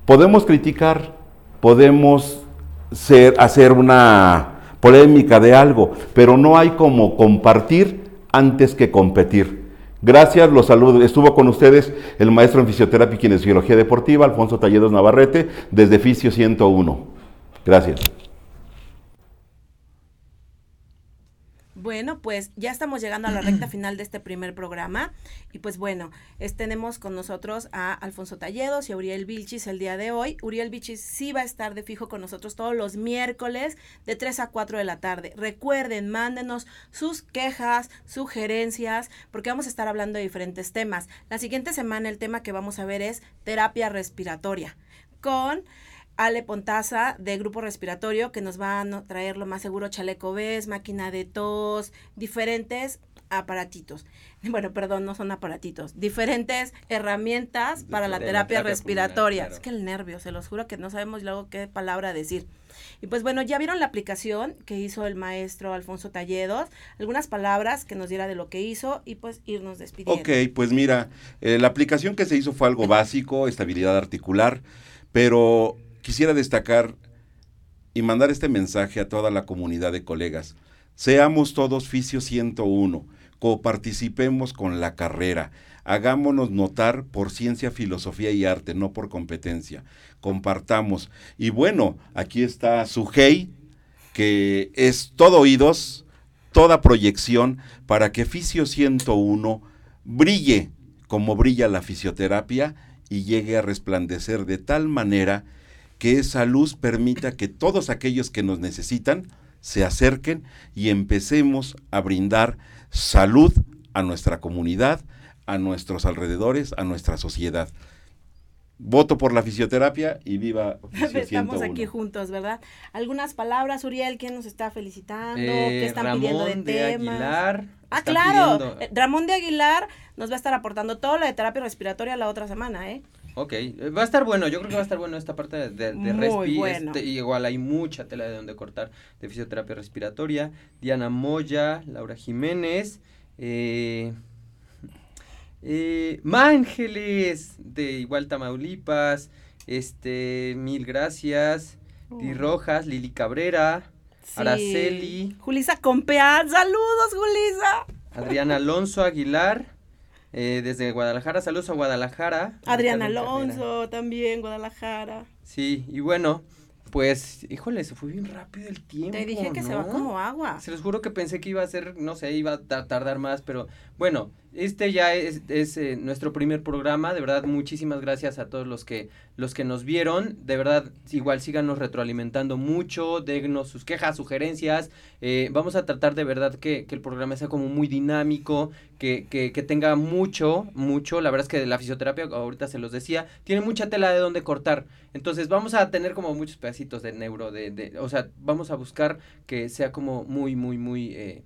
podemos 0.05 0.45
criticar, 0.45 1.14
podemos 1.65 2.43
hacer 3.39 3.71
una 3.71 4.49
polémica 4.79 5.39
de 5.39 5.55
algo, 5.55 5.93
pero 6.13 6.37
no 6.37 6.59
hay 6.59 6.69
como 6.69 7.17
compartir 7.17 8.03
antes 8.31 8.75
que 8.75 8.91
competir. 8.91 9.63
Gracias, 9.99 10.51
los 10.51 10.67
saludos. 10.67 11.03
Estuvo 11.03 11.33
con 11.33 11.47
ustedes 11.47 11.91
el 12.19 12.29
maestro 12.29 12.61
en 12.61 12.67
fisioterapia 12.67 13.15
y 13.15 13.17
kinesiología 13.17 13.75
deportiva, 13.75 14.25
Alfonso 14.25 14.59
Talledos 14.59 14.91
Navarrete, 14.91 15.49
desde 15.71 15.97
Fisio 15.97 16.29
101. 16.29 16.99
Gracias. 17.65 17.99
Bueno, 21.85 22.19
pues 22.19 22.49
ya 22.55 22.71
estamos 22.71 22.99
llegando 22.99 23.27
a 23.27 23.31
la 23.31 23.41
recta 23.41 23.67
final 23.69 23.95
de 23.95 24.01
este 24.01 24.19
primer 24.19 24.55
programa 24.55 25.13
y 25.53 25.59
pues 25.59 25.77
bueno, 25.77 26.09
tenemos 26.57 26.97
con 26.97 27.13
nosotros 27.13 27.69
a 27.73 27.93
Alfonso 27.93 28.39
Talledos 28.39 28.89
y 28.89 28.93
a 28.93 28.97
Uriel 28.97 29.25
Vilchis 29.25 29.67
el 29.67 29.77
día 29.77 29.95
de 29.95 30.09
hoy. 30.09 30.37
Uriel 30.41 30.71
Vilchis 30.71 30.99
sí 30.99 31.31
va 31.31 31.41
a 31.41 31.43
estar 31.43 31.75
de 31.75 31.83
fijo 31.83 32.09
con 32.09 32.21
nosotros 32.21 32.55
todos 32.55 32.75
los 32.75 32.95
miércoles 32.95 33.77
de 34.07 34.15
3 34.15 34.39
a 34.39 34.47
4 34.47 34.79
de 34.79 34.83
la 34.83 34.99
tarde. 34.99 35.33
Recuerden, 35.37 36.09
mándenos 36.09 36.65
sus 36.89 37.21
quejas, 37.21 37.91
sugerencias, 38.03 39.11
porque 39.29 39.51
vamos 39.51 39.67
a 39.67 39.69
estar 39.69 39.87
hablando 39.87 40.17
de 40.17 40.23
diferentes 40.23 40.71
temas. 40.71 41.07
La 41.29 41.37
siguiente 41.37 41.71
semana 41.71 42.09
el 42.09 42.17
tema 42.17 42.41
que 42.41 42.51
vamos 42.51 42.79
a 42.79 42.85
ver 42.85 43.03
es 43.03 43.21
terapia 43.43 43.89
respiratoria 43.89 44.75
con 45.21 45.63
Ale 46.17 46.43
Pontaza 46.43 47.15
de 47.19 47.37
Grupo 47.37 47.61
Respiratorio 47.61 48.31
que 48.31 48.41
nos 48.41 48.59
va 48.59 48.81
a 48.81 49.01
traer 49.03 49.37
lo 49.37 49.45
más 49.45 49.61
seguro 49.61 49.89
chaleco 49.89 50.33
ves, 50.33 50.67
máquina 50.67 51.11
de 51.11 51.25
tos, 51.25 51.91
diferentes 52.15 52.99
aparatitos. 53.29 54.05
Bueno, 54.47 54.73
perdón, 54.73 55.05
no 55.05 55.15
son 55.15 55.31
aparatitos, 55.31 55.99
diferentes 55.99 56.71
herramientas 56.87 57.83
para 57.83 58.07
la 58.07 58.19
terapia, 58.19 58.61
respiratoria. 58.61 59.47
Es 59.47 59.59
que 59.59 59.71
el 59.71 59.83
nervio, 59.83 60.19
se 60.19 60.31
los 60.31 60.47
juro 60.47 60.67
que 60.67 60.77
no 60.77 60.91
sabemos 60.91 61.23
luego 61.23 61.49
qué 61.49 61.67
palabra 61.67 62.13
decir. 62.13 62.45
Y 63.01 63.07
pues 63.07 63.23
bueno, 63.23 63.41
ya 63.41 63.57
vieron 63.57 63.79
la 63.79 63.87
aplicación 63.87 64.55
que 64.65 64.77
hizo 64.77 65.07
el 65.07 65.15
maestro 65.15 65.73
Alfonso 65.73 66.11
Talledos, 66.11 66.69
algunas 66.99 67.25
palabras 67.25 67.85
que 67.85 67.95
nos 67.95 68.09
diera 68.09 68.27
de 68.27 68.35
lo 68.35 68.49
que 68.49 68.61
hizo 68.61 69.01
y 69.03 69.15
pues 69.15 69.41
irnos 69.45 69.79
despidiendo. 69.79 70.21
Ok, 70.21 70.53
pues 70.53 70.71
mira, 70.71 71.09
eh, 71.41 71.57
la 71.57 71.69
aplicación 71.69 72.15
que 72.15 72.25
se 72.25 72.37
hizo 72.37 72.53
fue 72.53 72.67
algo 72.67 72.85
básico, 72.85 73.47
estabilidad 73.47 73.97
articular, 73.97 74.61
pero 75.11 75.75
quisiera 76.05 76.35
destacar 76.35 76.93
y 77.95 78.03
mandar 78.03 78.29
este 78.29 78.47
mensaje 78.47 78.99
a 78.99 79.09
toda 79.09 79.31
la 79.31 79.47
comunidad 79.47 79.91
de 79.91 80.03
colegas. 80.03 80.55
Seamos 80.93 81.55
todos 81.55 81.87
Fisio 81.87 82.21
101, 82.21 83.07
coparticipemos 83.39 84.53
con 84.53 84.79
la 84.79 84.93
carrera, 84.93 85.49
hagámonos 85.83 86.51
notar 86.51 87.05
por 87.05 87.31
ciencia, 87.31 87.71
filosofía 87.71 88.29
y 88.29 88.45
arte, 88.45 88.75
no 88.75 88.93
por 88.93 89.09
competencia. 89.09 89.83
Compartamos. 90.21 91.09
Y 91.39 91.49
bueno, 91.49 91.97
aquí 92.13 92.43
está 92.43 92.85
Sujei, 92.85 93.49
que 94.13 94.71
es 94.75 95.11
todo 95.15 95.39
oídos, 95.39 96.05
toda 96.51 96.81
proyección 96.81 97.57
para 97.87 98.11
que 98.11 98.25
Fisio 98.25 98.67
101 98.67 99.63
brille 100.03 100.69
como 101.07 101.35
brilla 101.35 101.67
la 101.67 101.81
fisioterapia 101.81 102.75
y 103.09 103.23
llegue 103.23 103.57
a 103.57 103.63
resplandecer 103.63 104.45
de 104.45 104.59
tal 104.59 104.87
manera 104.87 105.45
que 105.97 106.19
esa 106.19 106.45
luz 106.45 106.75
permita 106.75 107.31
que 107.31 107.47
todos 107.47 107.89
aquellos 107.89 108.29
que 108.29 108.43
nos 108.43 108.59
necesitan 108.59 109.27
se 109.61 109.83
acerquen 109.83 110.43
y 110.75 110.89
empecemos 110.89 111.75
a 111.91 112.01
brindar 112.01 112.57
salud 112.89 113.53
a 113.93 114.03
nuestra 114.03 114.39
comunidad, 114.39 115.01
a 115.45 115.57
nuestros 115.57 116.05
alrededores, 116.05 116.73
a 116.77 116.83
nuestra 116.83 117.17
sociedad. 117.17 117.69
Voto 118.77 119.17
por 119.17 119.31
la 119.31 119.41
fisioterapia 119.41 120.19
y 120.25 120.37
viva 120.37 120.79
Estamos 121.13 121.61
aquí 121.61 121.85
juntos, 121.85 122.29
¿verdad? 122.29 122.59
Algunas 122.91 123.33
palabras, 123.33 123.85
Uriel, 123.85 124.17
¿quién 124.17 124.35
nos 124.35 124.45
está 124.45 124.69
felicitando? 124.69 125.37
¿Qué 125.37 125.85
están 125.85 126.17
pidiendo 126.17 126.45
de, 126.45 126.55
de 126.55 126.83
Aguilar. 126.83 127.65
Ah, 127.89 128.01
claro. 128.01 128.77
Eh, 128.81 128.89
Ramón 128.93 129.27
de 129.27 129.33
Aguilar 129.33 129.87
nos 130.17 130.29
va 130.29 130.33
a 130.33 130.37
estar 130.37 130.53
aportando 130.53 130.97
todo 130.97 131.17
lo 131.17 131.25
de 131.25 131.31
terapia 131.31 131.61
respiratoria 131.61 132.17
la 132.17 132.27
otra 132.27 132.47
semana, 132.47 132.91
¿eh? 132.91 133.01
Ok, 133.37 133.51
eh, 133.51 133.89
va 133.95 134.01
a 134.01 134.05
estar 134.05 134.23
bueno, 134.23 134.47
yo 134.47 134.59
creo 134.59 134.69
que 134.69 134.75
va 134.75 134.81
a 134.81 134.83
estar 134.83 134.97
bueno 134.97 135.17
esta 135.17 135.35
parte 135.35 135.69
de, 135.69 135.93
de, 135.93 136.13
respi, 136.13 136.63
este, 136.63 137.03
igual 137.03 137.43
hay 137.43 137.57
mucha 137.57 138.07
tela 138.07 138.23
de 138.23 138.33
donde 138.33 138.55
cortar 138.55 138.91
de 139.19 139.27
fisioterapia 139.27 139.75
respiratoria, 139.75 140.53
Diana 140.79 141.09
Moya, 141.09 141.83
Laura 141.85 142.15
Jiménez, 142.15 143.01
eh, 143.37 144.13
eh, 145.61 146.21
Mángeles 146.23 147.55
de 147.57 147.91
igual 147.91 148.29
Tamaulipas, 148.29 149.29
este, 149.67 150.53
mil 150.55 150.85
gracias, 150.85 151.77
Di. 152.09 152.33
Rojas, 152.33 152.87
Lili 152.87 153.09
Cabrera, 153.09 153.83
Araceli, 154.37 155.35
Julisa 155.39 155.75
Compeán, 155.81 156.49
saludos 156.49 157.13
Julisa, 157.13 157.85
Adriana 158.13 158.55
Alonso 158.55 159.03
Aguilar, 159.03 159.74
eh, 160.37 160.61
desde 160.61 160.91
Guadalajara, 160.91 161.39
saludos 161.39 161.69
a 161.69 161.73
Guadalajara. 161.73 162.59
Adrián 162.65 163.01
Alonso 163.01 163.87
también, 163.87 164.41
Guadalajara. 164.41 165.23
Sí, 165.43 165.85
y 165.87 166.01
bueno, 166.01 166.43
pues, 166.91 167.47
híjole, 167.49 167.85
se 167.85 167.95
fue 167.95 168.11
bien 168.11 168.25
rápido 168.25 168.67
el 168.67 168.83
tiempo. 168.83 169.17
Te 169.17 169.25
dije 169.25 169.53
que 169.53 169.63
se 169.63 169.73
va 169.73 169.87
como 169.87 170.19
agua. 170.19 170.59
Se 170.59 170.71
los 170.71 170.81
juro 170.81 171.01
que 171.01 171.09
pensé 171.09 171.39
que 171.39 171.51
iba 171.51 171.61
a 171.61 171.67
ser, 171.67 171.95
no 171.95 172.17
sé, 172.17 172.33
iba 172.33 172.51
a 172.51 172.85
tardar 172.85 173.17
más, 173.17 173.43
pero 173.43 173.67
bueno, 173.97 174.31
este 174.55 174.91
ya 174.91 175.13
es, 175.13 175.41
es 175.47 175.77
eh, 175.77 175.97
nuestro 175.97 176.33
primer 176.33 176.63
programa. 176.63 177.13
De 177.13 177.19
verdad, 177.19 177.43
muchísimas 177.43 178.01
gracias 178.01 178.39
a 178.39 178.49
todos 178.49 178.65
los 178.67 178.85
que, 178.85 179.09
los 179.37 179.53
que 179.53 179.63
nos 179.63 179.83
vieron. 179.83 180.37
De 180.45 180.57
verdad, 180.57 180.91
igual 181.11 181.41
síganos 181.41 181.77
retroalimentando 181.77 182.57
mucho, 182.57 183.21
dégnos 183.21 183.67
sus 183.67 183.85
quejas, 183.85 184.15
sugerencias. 184.17 184.89
Eh, 185.21 185.49
vamos 185.51 185.75
a 185.75 185.85
tratar 185.85 186.15
de 186.15 186.23
verdad 186.23 186.55
que, 186.55 186.85
que, 186.85 186.95
el 186.95 187.01
programa 187.01 187.35
sea 187.37 187.47
como 187.47 187.67
muy 187.67 187.87
dinámico, 187.87 188.71
que, 188.97 189.27
que, 189.29 189.51
que, 189.51 189.63
tenga 189.63 189.95
mucho, 189.95 190.67
mucho. 190.73 191.21
La 191.21 191.31
verdad 191.31 191.45
es 191.45 191.49
que 191.49 191.65
la 191.65 191.77
fisioterapia, 191.77 192.25
ahorita 192.25 192.67
se 192.67 192.79
los 192.79 192.91
decía, 192.91 193.27
tiene 193.43 193.61
mucha 193.61 193.89
tela 193.89 194.11
de 194.11 194.19
donde 194.19 194.43
cortar. 194.43 194.85
Entonces 195.13 195.47
vamos 195.47 195.73
a 195.73 195.91
tener 195.91 196.13
como 196.13 196.33
muchos 196.33 196.57
pedacitos 196.57 197.01
de 197.01 197.13
neuro, 197.13 197.51
de, 197.51 197.71
de 197.71 197.99
o 197.99 198.09
sea, 198.09 198.29
vamos 198.41 198.71
a 198.71 198.75
buscar 198.75 199.19
que 199.45 199.69
sea 199.69 199.91
como 199.91 200.23
muy, 200.23 200.55
muy, 200.55 200.77
muy... 200.77 201.15
Eh, 201.15 201.43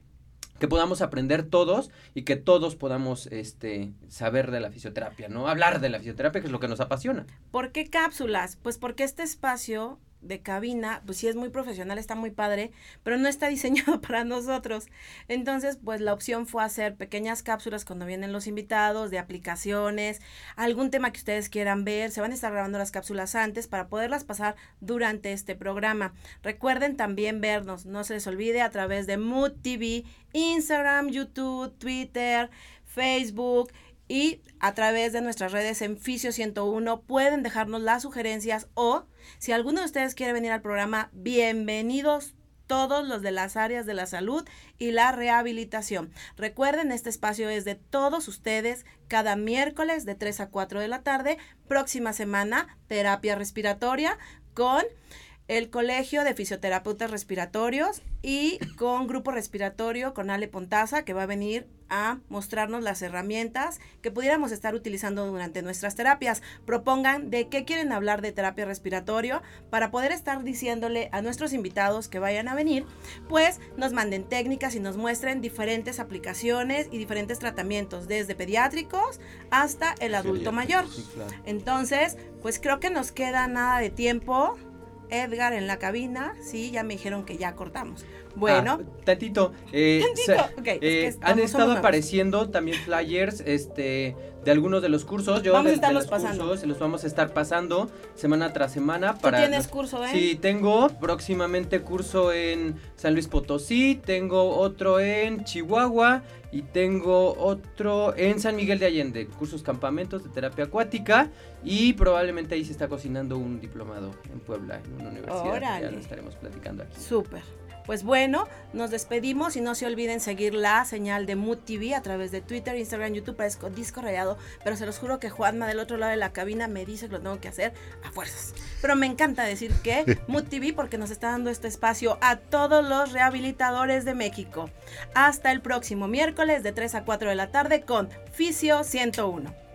que 0.59 0.67
podamos 0.67 1.01
aprender 1.01 1.43
todos 1.43 1.89
y 2.13 2.23
que 2.23 2.35
todos 2.35 2.75
podamos 2.75 3.27
este, 3.27 3.93
saber 4.07 4.51
de 4.51 4.59
la 4.59 4.71
fisioterapia, 4.71 5.29
¿no? 5.29 5.47
Hablar 5.47 5.79
de 5.79 5.89
la 5.89 5.99
fisioterapia, 5.99 6.41
que 6.41 6.47
es 6.47 6.51
lo 6.51 6.59
que 6.59 6.67
nos 6.67 6.79
apasiona. 6.79 7.25
¿Por 7.51 7.71
qué 7.71 7.89
cápsulas? 7.89 8.57
Pues 8.61 8.77
porque 8.77 9.03
este 9.03 9.23
espacio 9.23 9.99
de 10.21 10.41
cabina, 10.41 11.01
pues 11.05 11.17
sí 11.17 11.27
es 11.27 11.35
muy 11.35 11.49
profesional, 11.49 11.97
está 11.97 12.15
muy 12.15 12.31
padre, 12.31 12.71
pero 13.03 13.17
no 13.17 13.27
está 13.27 13.47
diseñado 13.49 14.01
para 14.01 14.23
nosotros. 14.23 14.87
Entonces, 15.27 15.77
pues 15.83 16.01
la 16.01 16.13
opción 16.13 16.47
fue 16.47 16.63
hacer 16.63 16.95
pequeñas 16.95 17.43
cápsulas 17.43 17.85
cuando 17.85 18.05
vienen 18.05 18.33
los 18.33 18.47
invitados, 18.47 19.11
de 19.11 19.19
aplicaciones, 19.19 20.21
algún 20.55 20.91
tema 20.91 21.11
que 21.11 21.19
ustedes 21.19 21.49
quieran 21.49 21.85
ver. 21.85 22.11
Se 22.11 22.21
van 22.21 22.31
a 22.31 22.35
estar 22.35 22.51
grabando 22.51 22.77
las 22.77 22.91
cápsulas 22.91 23.35
antes 23.35 23.67
para 23.67 23.87
poderlas 23.87 24.23
pasar 24.23 24.55
durante 24.81 25.31
este 25.31 25.55
programa. 25.55 26.13
Recuerden 26.43 26.97
también 26.97 27.41
vernos, 27.41 27.85
no 27.85 28.03
se 28.03 28.15
les 28.15 28.27
olvide, 28.27 28.61
a 28.61 28.69
través 28.69 29.07
de 29.07 29.17
Mood 29.17 29.53
TV, 29.61 30.03
Instagram, 30.33 31.09
YouTube, 31.09 31.77
Twitter, 31.77 32.49
Facebook 32.85 33.71
y 34.09 34.41
a 34.59 34.73
través 34.73 35.13
de 35.13 35.21
nuestras 35.21 35.53
redes 35.53 35.81
en 35.81 35.97
Fisio 35.97 36.33
101 36.33 37.01
pueden 37.03 37.43
dejarnos 37.43 37.81
las 37.81 38.01
sugerencias 38.01 38.67
o 38.73 39.05
si 39.37 39.53
alguno 39.53 39.79
de 39.79 39.85
ustedes 39.85 40.15
quiere 40.15 40.33
venir 40.33 40.51
al 40.51 40.61
programa, 40.61 41.09
bienvenidos 41.13 42.35
todos 42.65 43.07
los 43.07 43.21
de 43.21 43.31
las 43.31 43.55
áreas 43.55 43.85
de 43.85 43.93
la 43.93 44.05
salud 44.05 44.47
y 44.77 44.91
la 44.91 45.11
rehabilitación. 45.11 46.11
Recuerden, 46.37 46.91
este 46.91 47.09
espacio 47.09 47.49
es 47.49 47.65
de 47.65 47.75
todos 47.75 48.27
ustedes 48.27 48.85
cada 49.07 49.35
miércoles 49.35 50.05
de 50.05 50.15
3 50.15 50.41
a 50.41 50.49
4 50.49 50.79
de 50.79 50.87
la 50.87 51.01
tarde. 51.01 51.37
Próxima 51.67 52.13
semana, 52.13 52.77
terapia 52.87 53.35
respiratoria 53.35 54.17
con 54.53 54.83
el 55.49 55.71
Colegio 55.71 56.23
de 56.23 56.35
Fisioterapeutas 56.35 57.09
Respiratorios 57.09 58.03
y 58.21 58.59
con 58.77 59.07
Grupo 59.07 59.31
Respiratorio 59.31 60.13
con 60.13 60.29
Ale 60.29 60.47
Pontaza, 60.47 61.03
que 61.03 61.13
va 61.13 61.23
a 61.23 61.25
venir 61.25 61.67
a 61.89 62.19
mostrarnos 62.29 62.83
las 62.83 63.01
herramientas 63.01 63.79
que 64.03 64.11
pudiéramos 64.11 64.51
estar 64.51 64.75
utilizando 64.75 65.25
durante 65.25 65.63
nuestras 65.63 65.95
terapias. 65.95 66.43
Propongan 66.67 67.31
de 67.31 67.47
qué 67.47 67.65
quieren 67.65 67.91
hablar 67.91 68.21
de 68.21 68.31
terapia 68.31 68.65
respiratorio 68.65 69.41
para 69.71 69.89
poder 69.89 70.11
estar 70.11 70.43
diciéndole 70.43 71.09
a 71.13 71.23
nuestros 71.23 71.51
invitados 71.51 72.09
que 72.09 72.19
vayan 72.19 72.47
a 72.47 72.53
venir, 72.53 72.85
pues 73.27 73.59
nos 73.75 73.91
manden 73.91 74.25
técnicas 74.25 74.75
y 74.75 74.79
nos 74.79 74.97
muestren 74.97 75.41
diferentes 75.41 75.99
aplicaciones 75.99 76.89
y 76.91 76.99
diferentes 76.99 77.39
tratamientos, 77.39 78.07
desde 78.07 78.35
pediátricos 78.35 79.19
hasta 79.49 79.95
el 79.99 80.13
adulto 80.13 80.51
mayor. 80.51 80.85
Entonces, 81.45 82.17
pues 82.43 82.59
creo 82.59 82.79
que 82.79 82.91
nos 82.91 83.11
queda 83.11 83.47
nada 83.47 83.79
de 83.79 83.89
tiempo 83.89 84.59
Edgar 85.09 85.53
en 85.53 85.67
la 85.67 85.79
cabina, 85.79 86.35
sí, 86.41 86.71
ya 86.71 86.83
me 86.83 86.93
dijeron 86.93 87.25
que 87.25 87.37
ya 87.37 87.55
cortamos. 87.55 88.05
Bueno. 88.35 88.79
Ah, 88.81 89.01
tantito. 89.03 89.53
Eh, 89.71 90.03
eh, 90.81 91.15
han 91.21 91.39
estado 91.39 91.73
apareciendo 91.73 92.49
también 92.49 92.77
flyers 92.77 93.41
este, 93.41 94.15
de 94.43 94.51
algunos 94.51 94.81
de 94.81 94.89
los 94.89 95.05
cursos. 95.05 95.43
Yo 95.43 95.53
vamos 95.53 95.71
a 95.71 95.75
estarlos 95.75 96.07
pasando. 96.07 96.57
se 96.57 96.67
los 96.67 96.79
vamos 96.79 97.03
a 97.03 97.07
estar 97.07 97.33
pasando 97.33 97.89
semana 98.15 98.53
tras 98.53 98.71
semana. 98.71 99.17
Para 99.17 99.39
tienes 99.39 99.67
curso, 99.67 100.03
eh? 100.03 100.09
Sí, 100.11 100.37
tengo 100.39 100.89
próximamente 100.89 101.81
curso 101.81 102.31
en 102.31 102.75
San 102.95 103.13
Luis 103.13 103.27
Potosí, 103.27 103.99
tengo 104.03 104.57
otro 104.57 104.99
en 104.99 105.43
Chihuahua 105.43 106.23
y 106.51 106.63
tengo 106.63 107.35
otro 107.37 108.15
en 108.17 108.39
San 108.39 108.55
Miguel 108.55 108.79
de 108.79 108.87
Allende, 108.87 109.27
cursos 109.27 109.61
campamentos 109.61 110.23
de 110.23 110.29
terapia 110.29 110.65
acuática 110.65 111.29
y 111.63 111.93
probablemente 111.93 112.55
ahí 112.55 112.65
se 112.65 112.71
está 112.71 112.87
cocinando 112.87 113.37
un 113.37 113.59
diplomado 113.59 114.11
en 114.31 114.39
Puebla, 114.39 114.81
en 114.83 114.93
una 114.93 115.09
universidad. 115.09 115.81
Ya 115.81 115.91
lo 115.91 115.99
estaremos 115.99 116.35
platicando 116.35 116.83
aquí. 116.83 116.99
Súper. 116.99 117.43
Pues 117.85 118.03
bueno, 118.03 118.47
nos 118.73 118.91
despedimos 118.91 119.55
y 119.55 119.61
no 119.61 119.75
se 119.75 119.85
olviden 119.85 120.19
seguir 120.19 120.53
la 120.53 120.85
señal 120.85 121.25
de 121.25 121.35
Mood 121.35 121.59
TV 121.59 121.95
a 121.95 122.01
través 122.01 122.31
de 122.31 122.41
Twitter, 122.41 122.75
Instagram, 122.75 123.13
YouTube, 123.13 123.35
parezco 123.35 123.69
disco 123.69 124.01
rayado, 124.01 124.37
pero 124.63 124.75
se 124.75 124.85
los 124.85 124.99
juro 124.99 125.19
que 125.19 125.29
Juanma 125.29 125.67
del 125.67 125.79
otro 125.79 125.97
lado 125.97 126.11
de 126.11 126.17
la 126.17 126.31
cabina 126.31 126.67
me 126.67 126.85
dice 126.85 127.07
que 127.07 127.13
lo 127.13 127.21
tengo 127.21 127.39
que 127.39 127.47
hacer 127.47 127.73
a 128.03 128.11
fuerzas. 128.11 128.53
Pero 128.81 128.95
me 128.95 129.07
encanta 129.07 129.43
decir 129.43 129.73
que 129.83 130.19
Mood 130.27 130.43
TV 130.43 130.73
porque 130.73 130.97
nos 130.97 131.11
está 131.11 131.31
dando 131.31 131.49
este 131.49 131.67
espacio 131.67 132.17
a 132.21 132.37
todos 132.37 132.87
los 132.87 133.11
rehabilitadores 133.11 134.05
de 134.05 134.13
México. 134.13 134.69
Hasta 135.13 135.51
el 135.51 135.61
próximo 135.61 136.07
miércoles 136.07 136.63
de 136.63 136.71
3 136.71 136.95
a 136.95 137.05
4 137.05 137.29
de 137.29 137.35
la 137.35 137.51
tarde 137.51 137.81
con 137.81 138.09
Fisio 138.31 138.83
101. 138.83 139.68